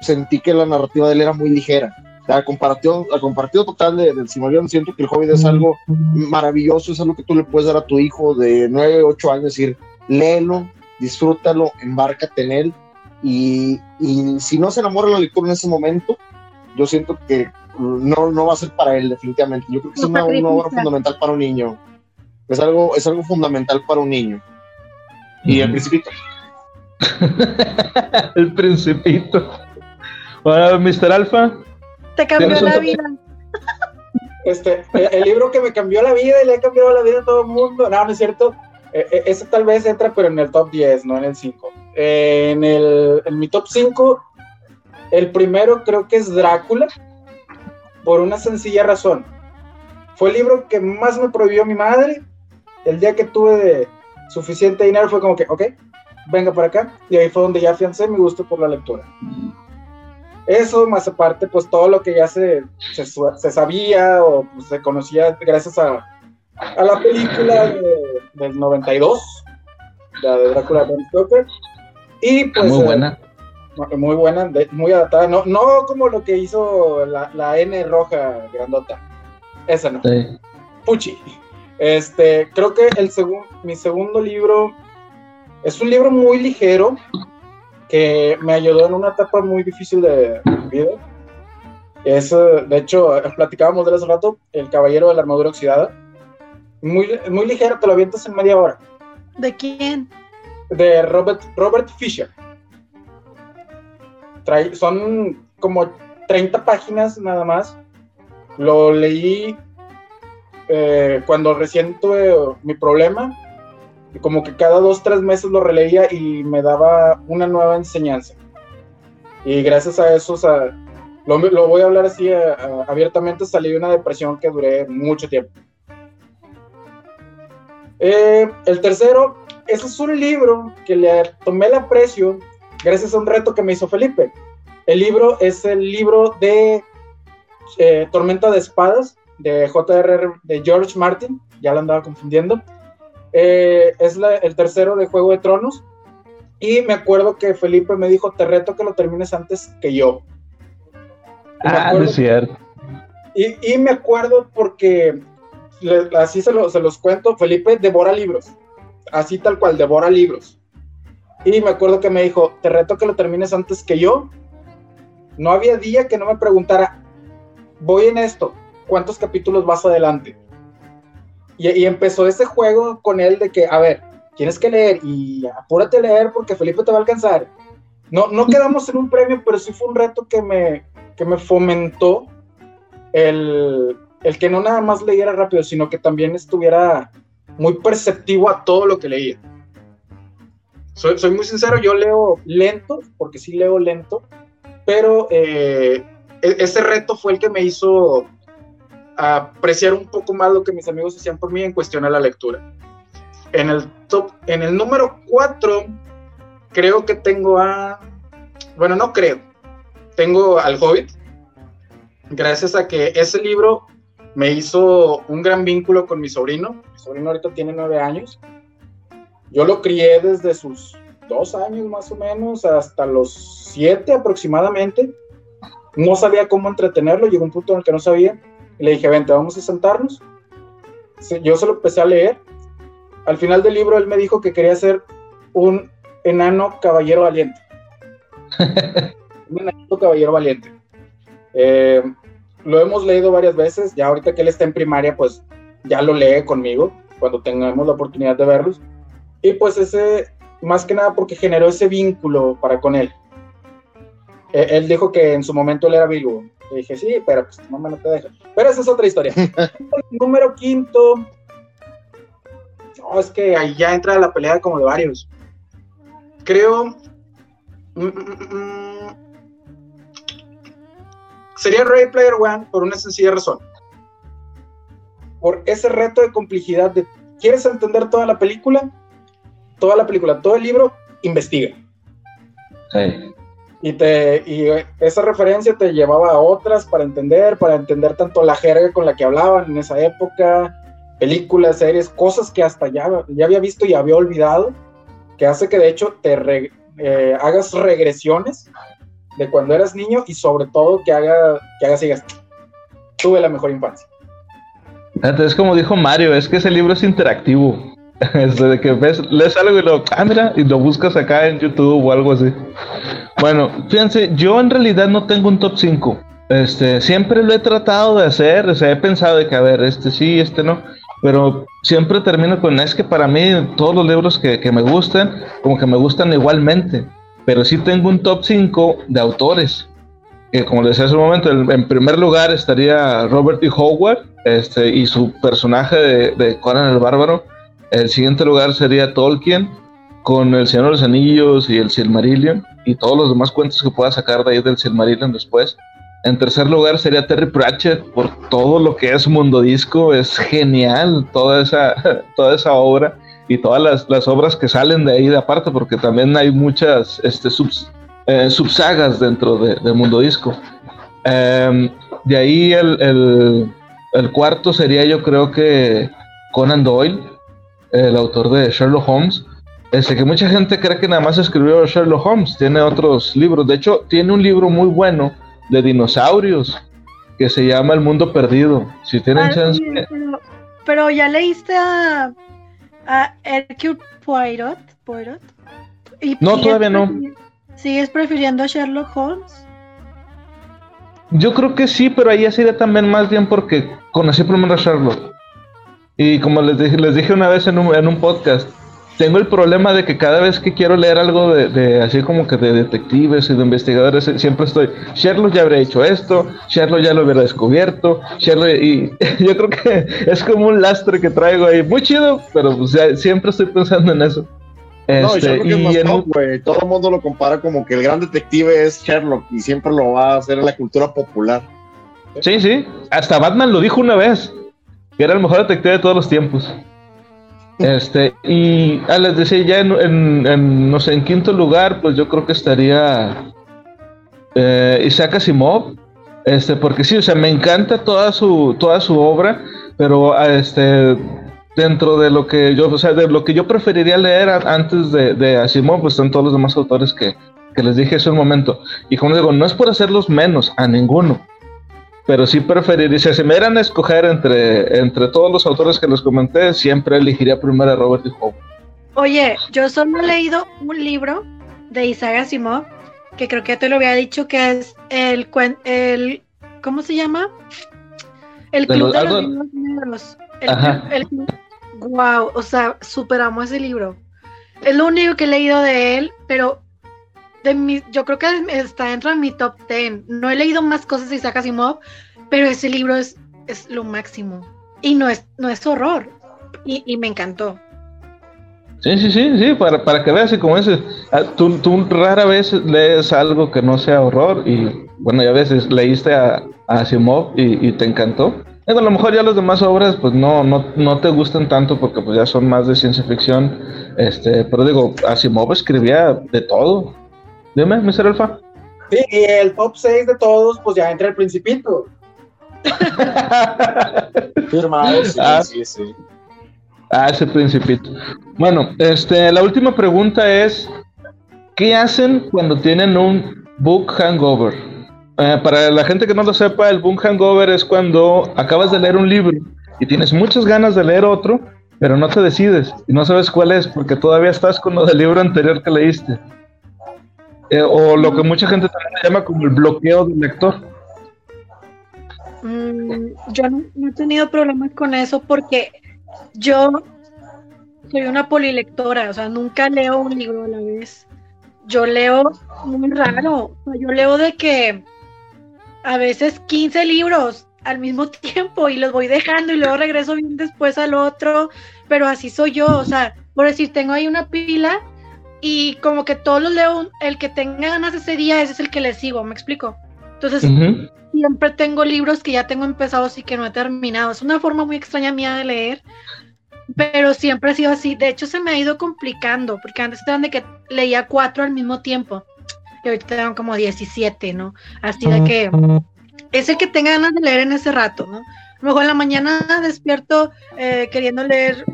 [0.00, 1.94] sentí que la narrativa de él era muy ligera.
[2.26, 6.92] La comparación, la comparativa total de, del Silmarillion, siento que el Hobbit es algo maravilloso,
[6.92, 9.76] es algo que tú le puedes dar a tu hijo de 9, 8 años, decir,
[10.08, 10.68] léelo,
[11.00, 12.74] disfrútalo, embárcate en él,
[13.22, 16.16] y, y si no se enamora la lectura en ese momento,
[16.76, 19.66] yo siento que no, no va a ser para él, definitivamente.
[19.70, 21.78] Yo creo que es una, obra fundamental para un niño.
[22.48, 24.42] Es algo, es algo fundamental para un niño.
[25.44, 26.10] Y el principito.
[28.34, 29.50] el principito.
[30.42, 31.12] Bueno, Mr.
[31.12, 31.52] Alfa.
[32.16, 33.02] Te cambió la vida.
[34.44, 37.24] Este, el, libro que me cambió la vida y le ha cambiado la vida a
[37.24, 37.88] todo el mundo.
[37.88, 38.54] No, no es cierto.
[38.92, 41.72] Eh, eh, ese tal vez entra, pero en el top 10, no en el 5.
[41.94, 44.24] en, el, en mi top 5,
[45.10, 46.88] el primero creo que es Drácula,
[48.04, 49.24] por una sencilla razón.
[50.16, 52.22] Fue el libro que más me prohibió mi madre.
[52.84, 53.88] El día que tuve de
[54.30, 55.62] suficiente dinero fue como que, ok,
[56.32, 56.92] venga para acá.
[57.08, 59.04] Y ahí fue donde ya afiancé mi gusto por la lectura.
[60.50, 63.04] Eso, más aparte, pues todo lo que ya se, se,
[63.52, 66.04] sabía o pues, se conocía gracias a,
[66.56, 67.72] a la película
[68.34, 69.44] del 92,
[70.24, 71.46] la de Drácula de Stoker.
[72.20, 72.68] Y pues.
[72.68, 73.16] Muy buena.
[73.92, 75.28] Eh, muy buena, muy adaptada.
[75.28, 79.00] No, no como lo que hizo la, la N roja grandota.
[79.68, 80.02] Esa no.
[80.84, 81.16] Puchi.
[81.78, 84.74] Este, creo que el segundo, mi segundo libro
[85.62, 86.96] es un libro muy ligero
[87.90, 90.92] que me ayudó en una etapa muy difícil de mi vida.
[92.04, 95.92] Es, de hecho, platicábamos de hace rato, El Caballero de la Armadura Oxidada.
[96.80, 98.78] Muy, muy ligero, te lo avientas en media hora.
[99.36, 100.08] ¿De quién?
[100.70, 102.30] De Robert, Robert Fisher.
[104.72, 105.90] son como
[106.28, 107.76] 30 páginas nada más.
[108.56, 109.56] Lo leí
[110.68, 112.32] eh, cuando recién tuve
[112.62, 113.36] mi problema,
[114.20, 118.34] como que cada dos, tres meses lo releía y me daba una nueva enseñanza.
[119.44, 120.36] Y gracias a eso,
[121.26, 122.56] lo, voy a hablar así eh,
[122.86, 125.52] abiertamente, salí de una depresión que duré mucho tiempo.
[127.98, 129.36] Eh, el tercero,
[129.66, 132.38] ese es un libro que le tomé el aprecio
[132.82, 134.32] gracias a un reto que me hizo Felipe.
[134.86, 136.82] El libro es el libro de
[138.10, 140.32] Tormenta de Espadas de J.R.
[140.42, 142.60] de George Martin, ya lo andaba confundiendo.
[143.32, 145.84] Eh, es el tercero de Juego de Tronos.
[146.58, 150.22] Y me acuerdo que Felipe me dijo, te reto que lo termines antes que yo.
[151.64, 152.56] Ah, es cierto.
[153.34, 155.22] Y, me acuerdo porque,
[156.18, 158.52] así se, se los cuento, Felipe devora libros.
[159.12, 160.60] Así tal cual, devora libros.
[161.44, 164.28] Y me acuerdo que me dijo, te reto que lo termines antes que yo.
[165.38, 167.02] No había día que no me preguntara,
[167.80, 168.52] voy en esto,
[168.86, 170.36] cuántos capítulos vas adelante.
[171.60, 174.00] Y, empezó ese juego con él de que, a ver,
[174.34, 177.48] tienes que leer y apúrate a leer porque Felipe te va a alcanzar.
[178.10, 180.86] No, no quedamos en un premio, pero sí fue un reto que me,
[181.16, 182.26] que me fomentó
[183.12, 187.12] el, el que no nada más leyera rápido, sino que también estuviera
[187.58, 189.38] muy perceptivo a todo lo que leía.
[190.94, 194.22] Soy, soy muy sincero, yo leo lento, porque sí leo lento,
[194.86, 196.02] pero eh,
[196.40, 198.26] e, ese reto fue el que me hizo
[199.20, 202.20] apreciar un poco más lo que mis amigos hacían por mí en cuestión a la
[202.20, 202.72] lectura.
[203.52, 205.84] En el top, en el número 4,
[206.72, 208.00] creo que tengo a.
[208.76, 209.38] Bueno, no creo.
[210.16, 211.10] Tengo al Hobbit.
[212.30, 213.86] Gracias a que ese libro
[214.34, 216.82] me hizo un gran vínculo con mi sobrino.
[216.92, 218.40] Mi sobrino ahorita tiene nueve años.
[219.50, 220.96] Yo lo crié desde sus
[221.28, 225.12] dos años más o menos hasta los siete aproximadamente.
[225.96, 228.40] No sabía cómo entretenerlo, llegó un punto en el que no sabía
[228.80, 230.22] le dije, vente, vamos a sentarnos.
[231.42, 232.38] Yo se lo empecé a leer.
[233.26, 235.02] Al final del libro él me dijo que quería ser
[235.52, 235.90] un
[236.24, 237.60] enano caballero valiente.
[239.50, 240.72] un enano caballero valiente.
[241.52, 242.02] Eh,
[242.64, 245.42] lo hemos leído varias veces, ya ahorita que él está en primaria, pues
[245.84, 248.80] ya lo lee conmigo cuando tengamos la oportunidad de verlos.
[249.42, 250.28] Y pues ese,
[250.62, 253.12] más que nada porque generó ese vínculo para con él.
[254.52, 256.44] Eh, él dijo que en su momento él era vivo.
[256.70, 258.28] Y dije, sí, pero pues tu mamá no te deja.
[258.54, 259.34] Pero esa es otra historia.
[260.10, 261.16] número quinto.
[262.98, 265.28] No, es que ahí ya entra la pelea como de varios.
[266.44, 266.96] Creo.
[267.94, 269.16] Mm, mm, mm,
[271.56, 273.58] sería Ray Player One por una sencilla razón.
[275.40, 277.06] Por ese reto de complejidad de.
[277.40, 278.90] ¿Quieres entender toda la película?
[279.78, 280.92] Toda la película, todo el libro,
[281.22, 281.74] investiga.
[282.92, 283.29] Sí
[283.82, 284.68] y, te, y
[285.00, 289.16] esa referencia te llevaba a otras para entender, para entender tanto la jerga con la
[289.16, 290.74] que hablaban en esa época,
[291.18, 294.72] películas, series, cosas que hasta ya, ya había visto y había olvidado,
[295.38, 298.70] que hace que de hecho te eh, hagas regresiones
[299.38, 302.24] de cuando eras niño y sobre todo que, haga, que hagas y digas,
[303.16, 304.06] tuve la mejor infancia.
[305.22, 307.76] Entonces, como dijo Mario, es que ese libro es interactivo.
[308.34, 312.04] Es de que ves, lees algo y lo, ah, y lo buscas acá en YouTube
[312.04, 312.52] o algo así.
[313.40, 316.18] Bueno, fíjense, yo en realidad no tengo un top 5.
[316.50, 319.82] Este, siempre lo he tratado de hacer, o sea, he pensado de que, a ver,
[319.82, 320.82] este sí, este no,
[321.22, 323.40] pero siempre termino con, es que para mí
[323.76, 327.06] todos los libros que, que me gustan, como que me gustan igualmente,
[327.44, 329.88] pero sí tengo un top 5 de autores,
[330.50, 333.70] que como les decía hace un momento, en, primer lugar estaría Robert E.
[333.74, 337.44] Howard, este, y su personaje de, de Conan el Bárbaro,
[337.90, 339.70] el siguiente lugar sería Tolkien,
[340.22, 343.90] con El Señor de los Anillos y el Silmarillion, y todos los demás cuentos que
[343.90, 345.76] pueda sacar de ahí del Silmarillion después.
[346.24, 351.26] En tercer lugar sería Terry Pratchett por todo lo que es Mundo Disco, es genial
[351.32, 351.94] toda esa,
[352.36, 353.16] toda esa obra
[353.48, 357.20] y todas las, las obras que salen de ahí de aparte, porque también hay muchas
[357.24, 357.90] este, subs,
[358.26, 360.54] eh, subsagas dentro de, de Mundo Disco.
[361.24, 361.90] Em,
[362.24, 363.74] de ahí el, el,
[364.12, 366.08] el, cuarto sería yo creo que
[366.52, 367.18] Conan Doyle,
[367.92, 369.44] el autor de Sherlock Holmes.
[369.92, 373.66] Este, que mucha gente cree que nada más escribió Sherlock Holmes, tiene otros libros.
[373.66, 375.32] De hecho, tiene un libro muy bueno
[375.68, 376.80] de dinosaurios
[377.38, 378.86] que se llama El Mundo Perdido.
[379.02, 379.80] Si tienen ah, chance.
[380.84, 382.32] pero, ya leíste a,
[383.06, 384.78] a Hercule Poirot.
[385.04, 385.40] Poirot?
[386.40, 387.10] no, todavía no.
[387.74, 389.66] ¿Sigues prefiriendo a Sherlock Holmes?
[391.30, 395.29] Yo creo que sí, pero ahí sería también más bien porque conocí primero a Sherlock.
[396.22, 398.68] Y como les dije, les dije una vez en un, en un podcast,
[399.16, 402.58] tengo el problema de que cada vez que quiero leer algo de, así como que
[402.58, 407.22] de detectives y de investigadores, siempre estoy, Sherlock ya habría hecho esto, Sherlock ya lo
[407.22, 409.10] hubiera descubierto, Sherlock, y
[409.42, 413.48] yo creo que es como un lastre que traigo ahí, muy chido, pero pues, siempre
[413.48, 414.46] estoy pensando en eso.
[415.08, 416.24] no, este, y es más
[416.64, 420.12] Todo el mundo lo compara como que el gran detective es Sherlock y siempre lo
[420.12, 421.62] va a hacer en la cultura popular.
[422.42, 422.86] Sí, sí.
[423.10, 424.52] Hasta Batman lo dijo una vez.
[425.20, 426.74] Que era el mejor detective de todos los tiempos.
[427.78, 432.46] Este, y ah, les decía, ya en, no sé, en quinto lugar, pues yo creo
[432.46, 433.52] que estaría
[434.54, 435.94] eh, Isaac Asimov,
[436.46, 439.62] este, porque sí, o sea, me encanta toda su, toda su obra,
[439.98, 441.18] pero ah, este,
[441.76, 445.34] dentro de lo que yo, o sea, de lo que yo preferiría leer antes de,
[445.34, 447.36] de Asimov, pues están todos los demás autores que,
[447.74, 448.80] que les dije hace un momento.
[449.10, 451.42] Y como digo, no es por hacerlos menos a ninguno,
[452.26, 456.20] pero sí preferiría, si me dieran a escoger entre, entre todos los autores que les
[456.20, 458.30] comenté, siempre elegiría primero a Robert E.
[458.40, 458.56] Howard.
[459.14, 461.44] Oye, yo solo he leído un libro
[461.90, 462.84] de Isaac Asimov,
[463.36, 465.48] que creo que te lo había dicho, que es el,
[465.84, 466.42] el
[466.82, 467.48] ¿cómo se llama?
[468.72, 470.38] El Club de los, Libros
[471.10, 471.26] El,
[471.98, 474.16] wow, o sea, superamos ese libro.
[474.82, 476.80] Es lo único que he leído de él, pero
[477.64, 480.28] de mi, yo creo que está dentro de mi top 10.
[480.28, 481.98] No he leído más cosas de Isaac Asimov,
[482.50, 483.36] pero ese libro es,
[483.66, 484.60] es lo máximo.
[485.02, 486.28] Y no es, no es horror.
[486.84, 487.78] Y, y me encantó.
[489.00, 491.00] Sí, sí, sí, sí, para, para que veas, y como dices,
[491.32, 495.90] ah, tú, tú, rara vez lees algo que no sea horror, y bueno, ya veces
[495.90, 498.62] leíste a, a Asimov y, y, te encantó.
[498.86, 502.20] a lo mejor ya las demás obras, pues no, no, no te gustan tanto porque
[502.20, 503.78] pues ya son más de ciencia ficción,
[504.18, 507.14] este, pero digo, Asimov escribía de todo,
[507.74, 508.26] Dime, Mr.
[508.26, 508.58] Alfa.
[509.10, 512.06] Sí, y el top 6 de todos, pues ya entra el Principito.
[514.68, 516.14] Firmado, sí, ah, sí, sí.
[517.10, 518.10] Ah, ese Principito.
[518.56, 520.88] Bueno, este, la última pregunta es:
[521.76, 524.74] ¿qué hacen cuando tienen un book hangover?
[525.38, 528.98] Eh, para la gente que no lo sepa, el book hangover es cuando acabas de
[528.98, 529.58] leer un libro
[529.98, 531.60] y tienes muchas ganas de leer otro,
[531.98, 535.18] pero no te decides y no sabes cuál es porque todavía estás con lo del
[535.18, 536.38] libro anterior que leíste.
[537.70, 540.74] Eh, o lo que mucha gente también llama como el bloqueo del lector.
[542.62, 545.92] Mm, yo no, he tenido problemas con eso porque
[546.54, 546.90] yo
[548.10, 551.26] soy una polilectora, o sea, nunca leo un libro a la vez.
[551.86, 552.42] Yo leo
[552.84, 555.04] muy raro, yo leo de que
[556.02, 560.56] a veces 15 libros al mismo tiempo y los voy dejando y luego regreso bien
[560.56, 561.70] después al otro,
[562.08, 565.00] pero así soy yo, o sea, por decir, tengo ahí una pila
[565.60, 568.90] y como que todos los leo, el que tenga ganas ese día, ese es el
[568.90, 569.96] que le sigo, ¿me explico?
[570.34, 570.62] Entonces,
[571.32, 574.32] siempre tengo libros que ya tengo empezados y que no he terminado.
[574.32, 576.02] Es una forma muy extraña mía de leer,
[576.96, 578.14] pero siempre ha sido así.
[578.14, 581.72] De hecho, se me ha ido complicando, porque antes eran de que leía cuatro al
[581.72, 582.44] mismo tiempo,
[583.04, 584.74] y ahorita tengo como 17, ¿no?
[585.02, 585.70] Así de que
[586.52, 588.42] es el que tenga ganas de leer en ese rato, ¿no?
[588.80, 591.84] Luego en la mañana despierto eh, queriendo leer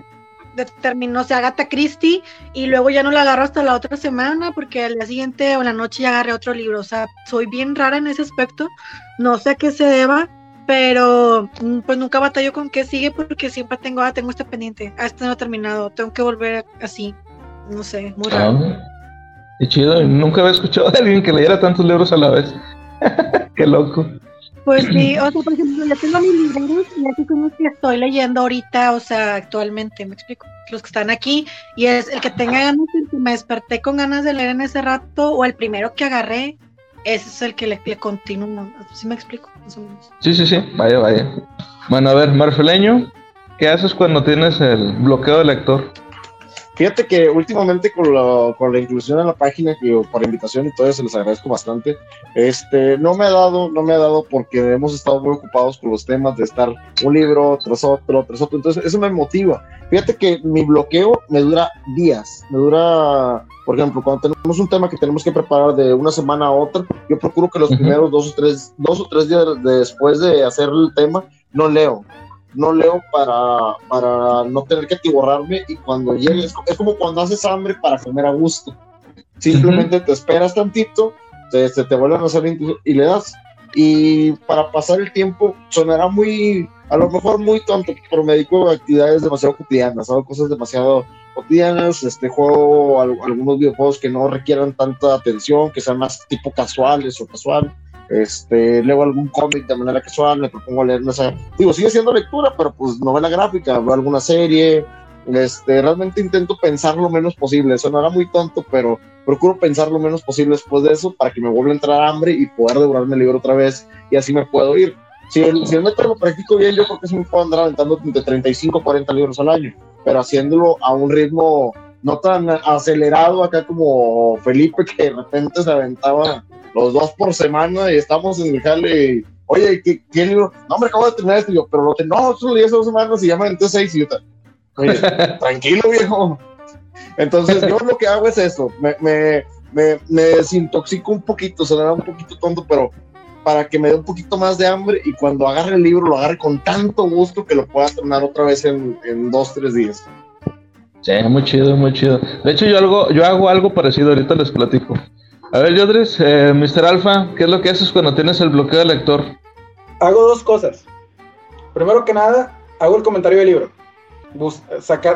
[0.65, 2.23] terminó, se Agatha Christie
[2.55, 5.63] y luego ya no la agarro hasta la otra semana porque al día siguiente o
[5.63, 6.81] la noche ya agarré otro libro.
[6.81, 8.69] O sea, soy bien rara en ese aspecto.
[9.19, 10.29] No sé a qué se deba,
[10.67, 14.93] pero mm, pues nunca batallo con qué sigue porque siempre tengo, ah, tengo este pendiente,
[14.99, 17.15] ah, este no ha terminado, tengo que volver así.
[17.71, 18.59] No sé, muy raro.
[18.63, 18.79] Ah,
[19.59, 22.55] qué chido, nunca había escuchado de alguien que leyera tantos libros a la vez.
[23.57, 24.07] qué loco.
[24.67, 27.99] Pues sí, o sea, por ejemplo, yo tengo mis libros y así como que estoy
[27.99, 31.47] leyendo ahorita, o sea, actualmente, me explico, los que están aquí,
[31.77, 34.63] y es el que tenga ganas, el que me desperté con ganas de leer en
[34.63, 36.59] ese rato, o el primero que agarré,
[37.05, 39.49] ese es el que le, le continúo, ¿sí me explico?
[40.19, 41.33] Sí, sí, sí, vaya, vaya.
[41.89, 43.13] Bueno, a ver, Marfeleño,
[43.59, 45.93] ¿qué haces cuando tienes el bloqueo de lector?
[46.77, 50.75] Fíjate que últimamente con la, con la inclusión en la página, que por invitación y
[50.75, 51.97] todo eso, les agradezco bastante.
[52.35, 55.91] Este, no me ha dado, no me ha dado porque hemos estado muy ocupados con
[55.91, 58.59] los temas de estar un libro tras otro, tras otro.
[58.59, 59.65] Entonces, eso me motiva.
[59.89, 64.91] Fíjate que mi bloqueo me dura días, me dura, por ejemplo, cuando tenemos un tema
[64.91, 68.33] que tenemos que preparar de una semana a otra, yo procuro que los primeros dos
[68.33, 72.05] o tres, dos o tres días después de hacer el tema, no leo
[72.57, 77.45] no leo para, para no tener que atiborrarme y cuando llegue, es, como cuando haces
[77.45, 78.75] hambre para comer a gusto.
[79.39, 81.13] Simplemente te esperas tantito,
[81.51, 83.35] se, te vuelven a hacer y le das.
[83.75, 88.69] Y para pasar el tiempo sonará muy, a lo mejor muy tonto, pero me dedico
[88.69, 91.05] a actividades demasiado cotidianas, hago cosas demasiado
[91.35, 97.21] cotidianas, este juego algunos videojuegos que no requieran tanta atención, que sean más tipo casuales
[97.21, 97.77] o casual
[98.09, 102.13] este, leo algún cómic de manera casual, me propongo leer, no sé, digo, sigue siendo
[102.13, 104.85] lectura, pero pues novela gráfica, veo alguna serie,
[105.27, 110.23] este, realmente intento pensar lo menos posible, sonará muy tonto, pero procuro pensar lo menos
[110.23, 113.21] posible después de eso para que me vuelva a entrar hambre y poder devorarme el
[113.21, 114.97] libro otra vez y así me puedo ir.
[115.31, 117.61] Si el, si el método lo practico bien, yo creo que sí me puedo andar
[117.61, 123.43] aventando entre 35 40 libros al año, pero haciéndolo a un ritmo no tan acelerado
[123.43, 126.45] acá como Felipe, que de repente se aventaba
[126.77, 129.25] los dos por semana y estamos en el jale.
[129.47, 130.53] Oye, ¿qué, qué libro?
[130.69, 131.55] No, hombre, acabo de terminar este.
[131.55, 133.95] Yo, pero lo tengo, no, solo leí hace dos semanas y ya me aventé seis
[133.95, 134.07] y yo,
[134.77, 134.95] oye,
[135.41, 136.39] tranquilo, viejo.
[137.17, 141.75] Entonces, yo lo que hago es eso, me, me, me, me desintoxico un poquito, se
[141.77, 142.91] da un poquito tonto, pero
[143.43, 146.19] para que me dé un poquito más de hambre y cuando agarre el libro lo
[146.19, 150.05] agarre con tanto gusto que lo pueda terminar otra vez en, en dos, tres días.
[151.01, 152.19] Sí, muy chido, muy chido.
[152.45, 154.95] De hecho, yo, algo, yo hago algo parecido, ahorita les platico.
[155.53, 156.85] A ver, Yodris, eh, Mr.
[156.85, 159.23] Alpha, ¿qué es lo que haces cuando tienes el bloqueo de lector?
[160.01, 160.85] Hago dos cosas.
[161.73, 163.71] Primero que nada, hago el comentario del libro,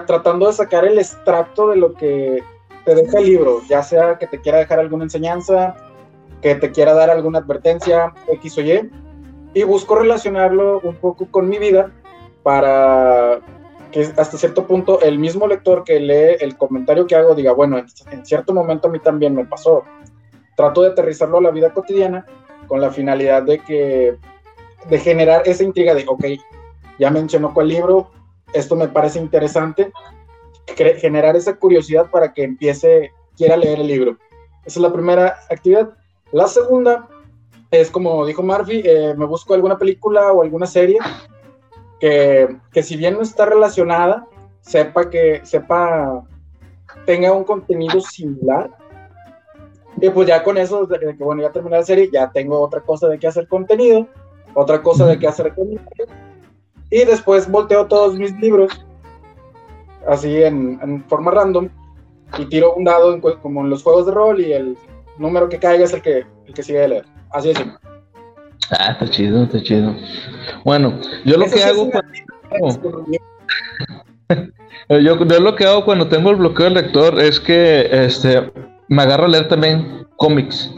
[0.06, 2.42] tratando de sacar el extracto de lo que
[2.84, 5.74] te deja el libro, ya sea que te quiera dejar alguna enseñanza,
[6.42, 8.90] que te quiera dar alguna advertencia, X o Y,
[9.54, 11.90] y busco relacionarlo un poco con mi vida
[12.42, 13.40] para
[13.90, 17.78] que hasta cierto punto el mismo lector que lee el comentario que hago diga, bueno,
[17.78, 19.82] en cierto momento a mí también me pasó,
[20.56, 22.26] trato de aterrizarlo a la vida cotidiana
[22.66, 24.16] con la finalidad de que
[24.88, 26.24] de generar esa intriga de, ok,
[26.98, 28.10] ya mencionó cuál libro,
[28.52, 29.92] esto me parece interesante,
[30.76, 34.16] generar esa curiosidad para que empiece, quiera leer el libro.
[34.64, 35.90] Esa es la primera actividad.
[36.32, 37.08] La segunda
[37.70, 40.98] es como dijo Murphy, eh, me busco alguna película o alguna serie
[42.00, 44.26] que, que, si bien no está relacionada,
[44.60, 46.24] sepa que sepa
[47.06, 48.70] tenga un contenido similar
[50.00, 53.08] y pues ya con eso, que bueno, ya terminé la serie, ya tengo otra cosa
[53.08, 54.06] de qué hacer contenido,
[54.54, 55.82] otra cosa de qué hacer contenido.
[56.90, 58.84] Y después volteo todos mis libros,
[60.06, 61.68] así en, forma random,
[62.38, 64.76] y tiro un dado como en los juegos de rol y el
[65.18, 67.04] número que caiga es el que, el que sigue de leer.
[67.30, 67.58] Así es.
[68.70, 69.94] Ah, está chido, está chido.
[70.64, 71.90] Bueno, yo lo que hago
[74.88, 78.52] yo, yo, lo que hago cuando tengo el bloqueo del lector es que este
[78.90, 80.70] me agarro a leer también cómics.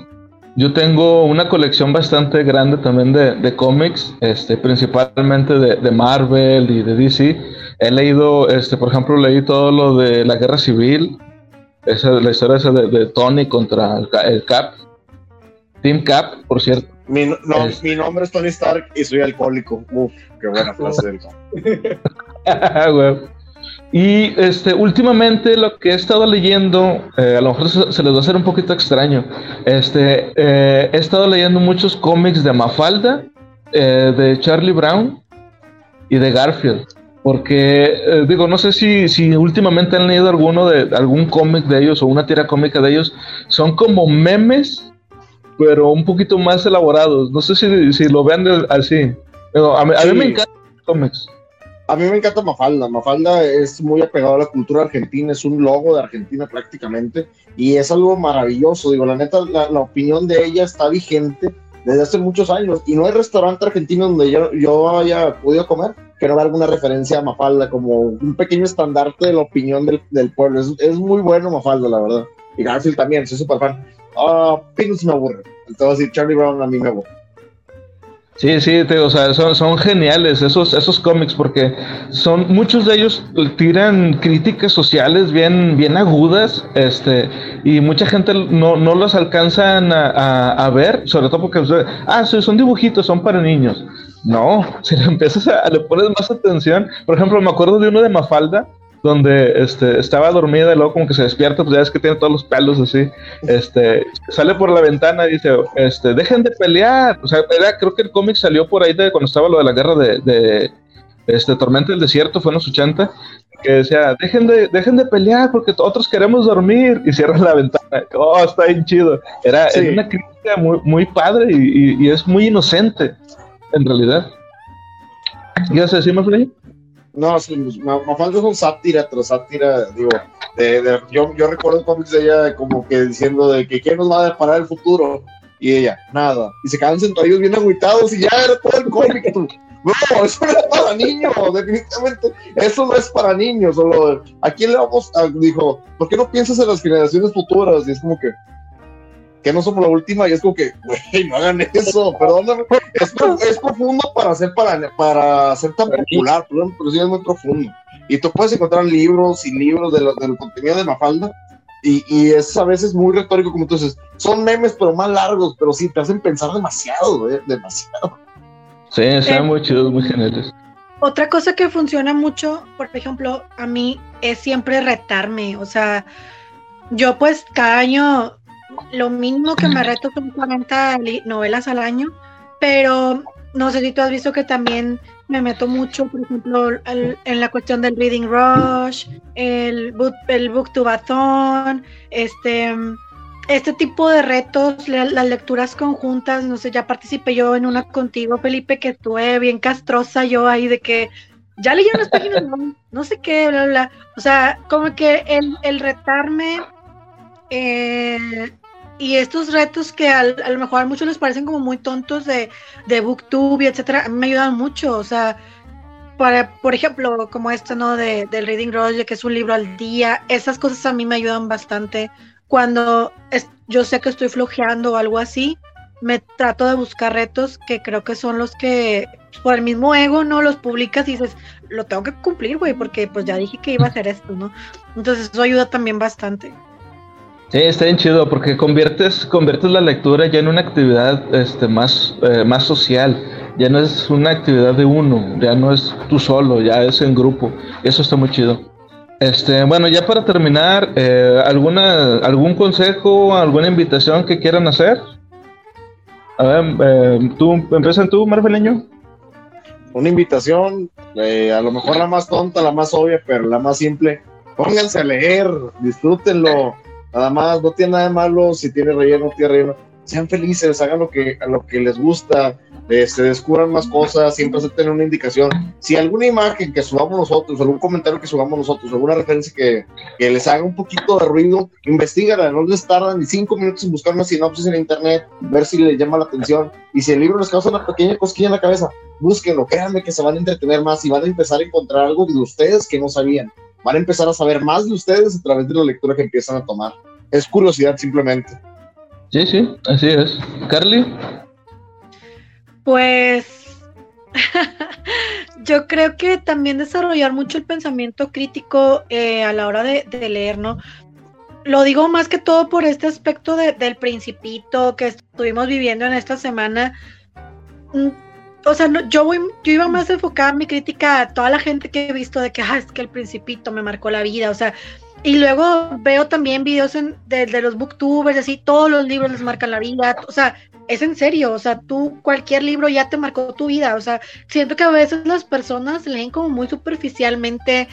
[0.55, 6.95] Yo tengo una colección bastante grande también de, cómics, este, principalmente de, Marvel y de
[6.95, 7.41] DC.
[7.79, 11.17] He leído, este, por ejemplo, leí todo lo de la Guerra Civil,
[11.87, 14.75] esa, la historia esa de, Tony contra el, Cap,
[15.81, 16.95] Team Cap, por cierto.
[17.09, 17.39] Mi, no,
[17.83, 19.83] mi nombre es Tony Stark y soy alcohólico.
[19.91, 21.19] Uf, qué buena frase.
[23.93, 28.17] Y este, últimamente lo que he estado leyendo, eh, a lo mejor se, les va
[28.17, 29.23] a hacer un poquito extraño.
[29.67, 33.23] Este, eh, he estado leyendo muchos cómics de Mafalda,
[33.73, 35.21] eh, de Charlie Brown
[36.09, 36.87] y de Garfield.
[37.23, 42.03] Porque, digo, no sé si, si últimamente han leído alguno de algún cómic de ellos
[42.03, 43.15] o una tira cómica de ellos.
[43.47, 44.91] Son como memes,
[45.57, 47.31] pero un poquito más elaborados.
[47.31, 49.13] No sé si, si lo vean así.
[49.55, 51.29] a, mí, a mí me encantan los cómics.
[51.89, 52.89] A mí me encanta Mafalda.
[52.89, 57.77] Mafalda es muy apegado a la cultura argentina, es un logo de Argentina prácticamente, y
[57.77, 58.93] es algo maravilloso.
[58.93, 61.55] Digo, la neta, la, opinión de ella está vigente
[61.85, 65.95] desde hace muchos años, y no hay restaurante argentino donde yo, yo haya podido comer
[66.21, 70.33] que no haga alguna referencia a Mafalda, como un pequeño estandarte de la opinión del,
[70.33, 70.61] pueblo.
[70.61, 72.25] Es, es, muy bueno Mafalda, la verdad.
[72.57, 73.85] Y Garfield también, soy súper fan.
[74.17, 75.43] Ah, uh, me aburre.
[75.67, 77.22] Entonces, Charlie Brown a mí me aburre.
[78.37, 81.77] Sí, sí, o sea, son, son geniales esos, esos cómics porque
[82.11, 83.23] son muchos de ellos
[83.57, 87.29] tiran críticas sociales bien, bien agudas, este,
[87.63, 91.63] y mucha gente no, no los alcanzan a, ver, sobre todo porque
[92.07, 93.85] ah, son dibujitos, son para niños.
[94.25, 98.01] No, si le empiezas a, le pones más atención, por ejemplo, me acuerdo de uno
[98.01, 98.67] de Mafalda,
[99.03, 102.17] donde este, estaba dormida y luego como que se despierta, pues ya es que tiene
[102.17, 103.11] todos los pelos así,
[103.43, 107.95] este, sale por la ventana y dice, este, dejen de pelear, o sea, era, creo
[107.95, 110.71] que el cómic salió por ahí de cuando estaba lo de la guerra de, de
[111.27, 113.11] este, Tormenta del Desierto, fue en los 80,
[113.63, 118.05] que decía, dejen de, dejen de pelear porque otros queremos dormir, y cierran la ventana,
[118.15, 123.15] oh, está bien chido, era, una crítica muy, muy padre y, y, es muy inocente,
[123.73, 124.29] en realidad.
[125.73, 126.15] ¿Qué vas a decir,
[127.15, 130.11] no, sí, Mafalda es un sátira tras sátira, digo,
[130.57, 134.23] de, yo, yo recuerdo cómics de ella como que diciendo de que quién nos va
[134.23, 135.25] a deparar el futuro,
[135.61, 139.33] y ella, nada, y se quedan sentadillos bien agüitados y ya era todo el cómic,
[139.85, 144.71] no, eso no es para niños, definitivamente, eso no es para niños, solo, ¿a quién
[144.71, 147.87] le vamos a, dijo, ¿por qué no piensas en las generaciones futuras?
[147.87, 148.29] Y es como que,
[149.43, 152.65] que no somos la última y es como que, güey, no hagan eso, perdóname.
[152.95, 153.13] Es,
[153.49, 157.73] es, profundo para ser, para, para ser tan popular, pero sí es muy profundo.
[158.09, 161.33] Y tú puedes encontrar libros y libros de del contenido de Mafalda
[161.83, 165.57] y, y, es a veces muy retórico, como tú dices, son memes pero más largos,
[165.59, 168.19] pero sí te hacen pensar demasiado, demasiado.
[168.91, 170.53] Sí, son eh, muy chidos, muy geniales.
[171.01, 176.05] Otra cosa que funciona mucho, por ejemplo, a mí es siempre retarme, o sea,
[176.91, 178.37] yo pues cada año
[178.93, 182.09] lo mínimo que me reto son 40 novelas al año,
[182.61, 183.23] pero
[183.55, 187.51] no sé si tú has visto que también me meto mucho, por ejemplo, en la
[187.51, 192.75] cuestión del Reading Rush, el, book, el Booktubathon, este,
[193.49, 198.39] este tipo de retos, las lecturas conjuntas, no sé, ya participé yo en una contigo,
[198.39, 201.09] Felipe, que estuve bien castrosa yo ahí de que
[201.57, 202.43] ya leí unas páginas,
[202.91, 206.61] no, sé qué, bla, bla, O sea, como que el, el retarme
[207.51, 208.51] eh,
[209.03, 212.51] y estos retos que a lo mejor a muchos les parecen como muy tontos de,
[212.87, 215.37] de booktube, etcétera, a mí me ayudan mucho, o sea,
[216.17, 217.97] para, por ejemplo, como esto, ¿no?
[217.97, 221.17] De, del Reading Roger, que es un libro al día, esas cosas a mí me
[221.17, 222.13] ayudan bastante.
[222.47, 223.13] Cuando
[223.67, 225.59] yo sé que estoy flojeando o algo así,
[226.01, 229.09] me trato de buscar retos que creo que son los que,
[229.43, 230.43] por el mismo ego, ¿no?
[230.43, 231.37] Los publicas y dices,
[231.71, 234.53] lo tengo que cumplir, güey, porque pues ya dije que iba a hacer esto, ¿no?
[234.95, 236.55] Entonces eso ayuda también bastante.
[237.53, 242.17] Sí, está bien chido porque conviertes, conviertes la lectura ya en una actividad este, más,
[242.23, 243.23] eh, más social.
[243.59, 247.15] Ya no es una actividad de uno, ya no es tú solo, ya es en
[247.15, 247.53] grupo.
[247.83, 248.59] Eso está muy chido.
[249.21, 254.99] Este, bueno, ya para terminar, eh, ¿alguna, ¿algún consejo, alguna invitación que quieran hacer?
[256.39, 258.87] A ver, eh, tú, empiezan tú, Marfeleño.
[259.93, 264.23] Una invitación, a lo mejor la más tonta, la más obvia, pero la más simple.
[264.57, 265.51] Pónganse a leer,
[265.81, 266.75] disfrútenlo
[267.13, 269.77] Nada más, no tiene nada de malo si tiene relleno, tiene relleno.
[270.05, 272.59] Sean felices, hagan lo que, lo que les gusta,
[272.89, 275.51] se este, descubran más cosas, siempre acepten una indicación.
[275.79, 279.87] Si alguna imagen que subamos nosotros, algún comentario que subamos nosotros, alguna referencia que,
[280.19, 283.93] que les haga un poquito de ruido, investigala, no les tardan ni cinco minutos en
[283.93, 286.73] buscar una sinopsis en internet, ver si les llama la atención.
[286.93, 288.91] Y si el libro les causa una pequeña cosquilla en la cabeza,
[289.21, 292.27] búsquenlo, créanme que se van a entretener más y van a empezar a encontrar algo
[292.27, 293.53] de ustedes que no sabían
[293.85, 296.57] van a empezar a saber más de ustedes a través de la lectura que empiezan
[296.57, 296.93] a tomar.
[297.31, 298.59] Es curiosidad simplemente.
[299.31, 300.39] Sí, sí, así es.
[300.69, 301.07] Carly.
[302.85, 303.47] Pues
[305.65, 310.59] yo creo que también desarrollar mucho el pensamiento crítico eh, a la hora de, leer,
[310.59, 310.79] ¿no?
[311.65, 316.37] Lo digo más que todo por este aspecto del principito que estuvimos viviendo en esta
[316.37, 316.99] semana
[318.65, 321.91] o sea, yo voy, yo iba más enfocada en mi crítica a toda la gente
[321.91, 324.55] que he visto de que, ah, es que el principito me marcó la vida, o
[324.55, 324.75] sea,
[325.23, 326.93] y luego veo también videos
[327.27, 330.55] de, los booktubers, así, todos los libros les marcan la vida, o sea,
[330.89, 334.21] es en serio, o sea, tú, cualquier libro ya te marcó tu vida, o sea,
[334.49, 337.89] siento que a veces las personas leen como muy superficialmente,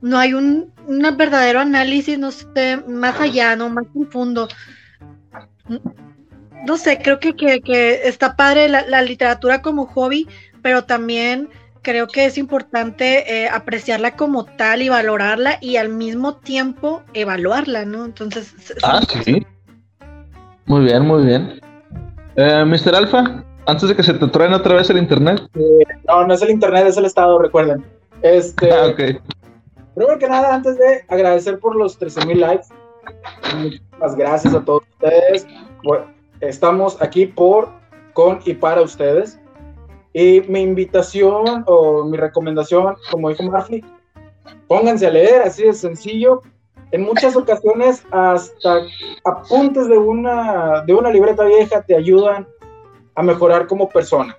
[0.00, 3.68] no hay un, un verdadero análisis, no sé, más allá, ¿no?
[3.68, 4.48] Más profundo
[6.66, 10.26] no sé, creo que, que, está padre la, literatura como hobby,
[10.62, 11.48] pero también
[11.82, 17.84] creo que es importante eh, apreciarla como tal y valorarla y al mismo tiempo evaluarla,
[17.84, 18.04] ¿no?
[18.04, 18.54] Entonces...
[18.82, 19.46] Ah, sí.
[20.66, 21.60] Muy bien, muy bien.
[22.36, 22.94] Eh, Mr.
[22.94, 25.40] Alfa, antes de que se te traen otra vez el internet.
[25.54, 27.84] Eh, no, no es el internet, es el estado, recuerden.
[28.22, 29.20] Este, ah, ok.
[29.94, 32.66] Primero que nada, antes de agradecer por los 13.000 likes,
[33.56, 35.46] muchísimas gracias a todos ustedes.
[36.40, 37.68] Estamos aquí por,
[38.12, 39.40] con y para ustedes.
[40.12, 43.84] Y mi invitación o mi recomendación, como dijo Marley,
[44.66, 46.42] pónganse a leer, así de sencillo.
[46.90, 48.82] En muchas ocasiones, hasta
[49.24, 52.46] apuntes de una, de una libreta vieja te ayudan
[53.14, 54.36] a mejorar como persona.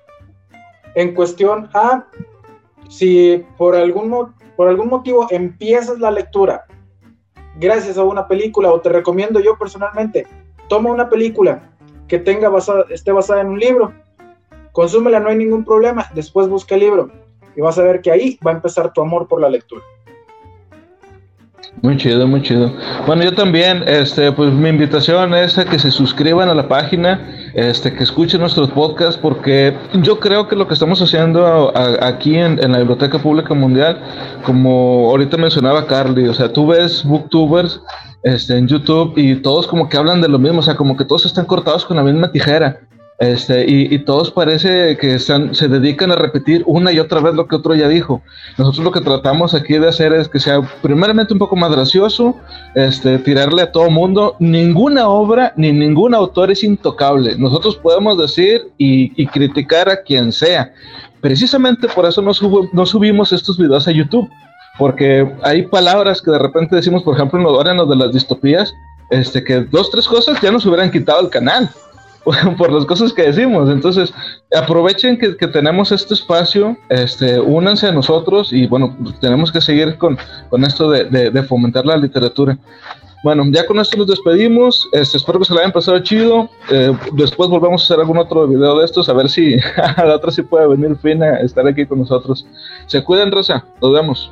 [0.95, 2.05] En cuestión a,
[2.89, 6.65] si por algún, por algún motivo empiezas la lectura
[7.59, 10.26] gracias a una película, o te recomiendo yo personalmente,
[10.69, 11.68] toma una película
[12.10, 13.94] que tenga basada, esté basada en un libro,
[14.73, 17.11] consúmela, no hay ningún problema, después busca el libro
[17.56, 19.81] y vas a ver que ahí va a empezar tu amor por la lectura.
[21.81, 22.73] Muy chido, muy chido.
[23.06, 27.52] Bueno, yo también, este, pues mi invitación es a que se suscriban a la página,
[27.53, 31.72] este, que escuchen nuestros podcasts, porque yo creo que lo que estamos haciendo
[32.02, 34.02] aquí en, en, la Biblioteca Pública Mundial,
[34.44, 37.81] como ahorita mencionaba Carly, o sea, tú ves booktubers
[38.23, 41.05] este, en YouTube y todos como que hablan de lo mismo, o sea, como que
[41.05, 42.79] todos están cortados con la misma tijera.
[43.19, 47.47] Este, y, todos parece que están, se dedican a repetir una y otra vez lo
[47.47, 48.21] que otro ya dijo.
[48.57, 52.37] Nosotros lo que tratamos aquí de hacer es que sea primeramente un poco más gracioso,
[52.75, 54.37] este, tirarle a todo mundo.
[54.39, 57.37] Ninguna obra ni ningún autor es intocable.
[57.37, 60.71] Nosotros podemos decir y, criticar a quien sea.
[61.19, 62.31] Precisamente por eso no,
[62.71, 64.29] no subimos estos videos a YouTube.
[64.80, 68.73] Porque hay palabras que de repente decimos, por ejemplo, en los de las distopías,
[69.11, 71.69] este, que dos, tres cosas ya nos hubieran quitado el canal.
[72.57, 73.69] por las cosas que decimos.
[73.69, 74.14] Entonces,
[74.56, 80.18] aprovechen que, tenemos este espacio, este, únanse a nosotros y bueno, tenemos que seguir con,
[80.49, 82.57] con esto de, fomentar la literatura.
[83.23, 84.88] Bueno, ya con esto nos despedimos.
[84.93, 86.49] Este, espero que se lo hayan pasado chido.
[86.69, 90.15] Eh, después volvemos a hacer algún otro video de estos, a ver si a la
[90.15, 92.45] otra sí puede venir Fina a estar aquí con nosotros.
[92.88, 93.65] Se cuiden, Rosa.
[93.81, 94.31] Nos vemos.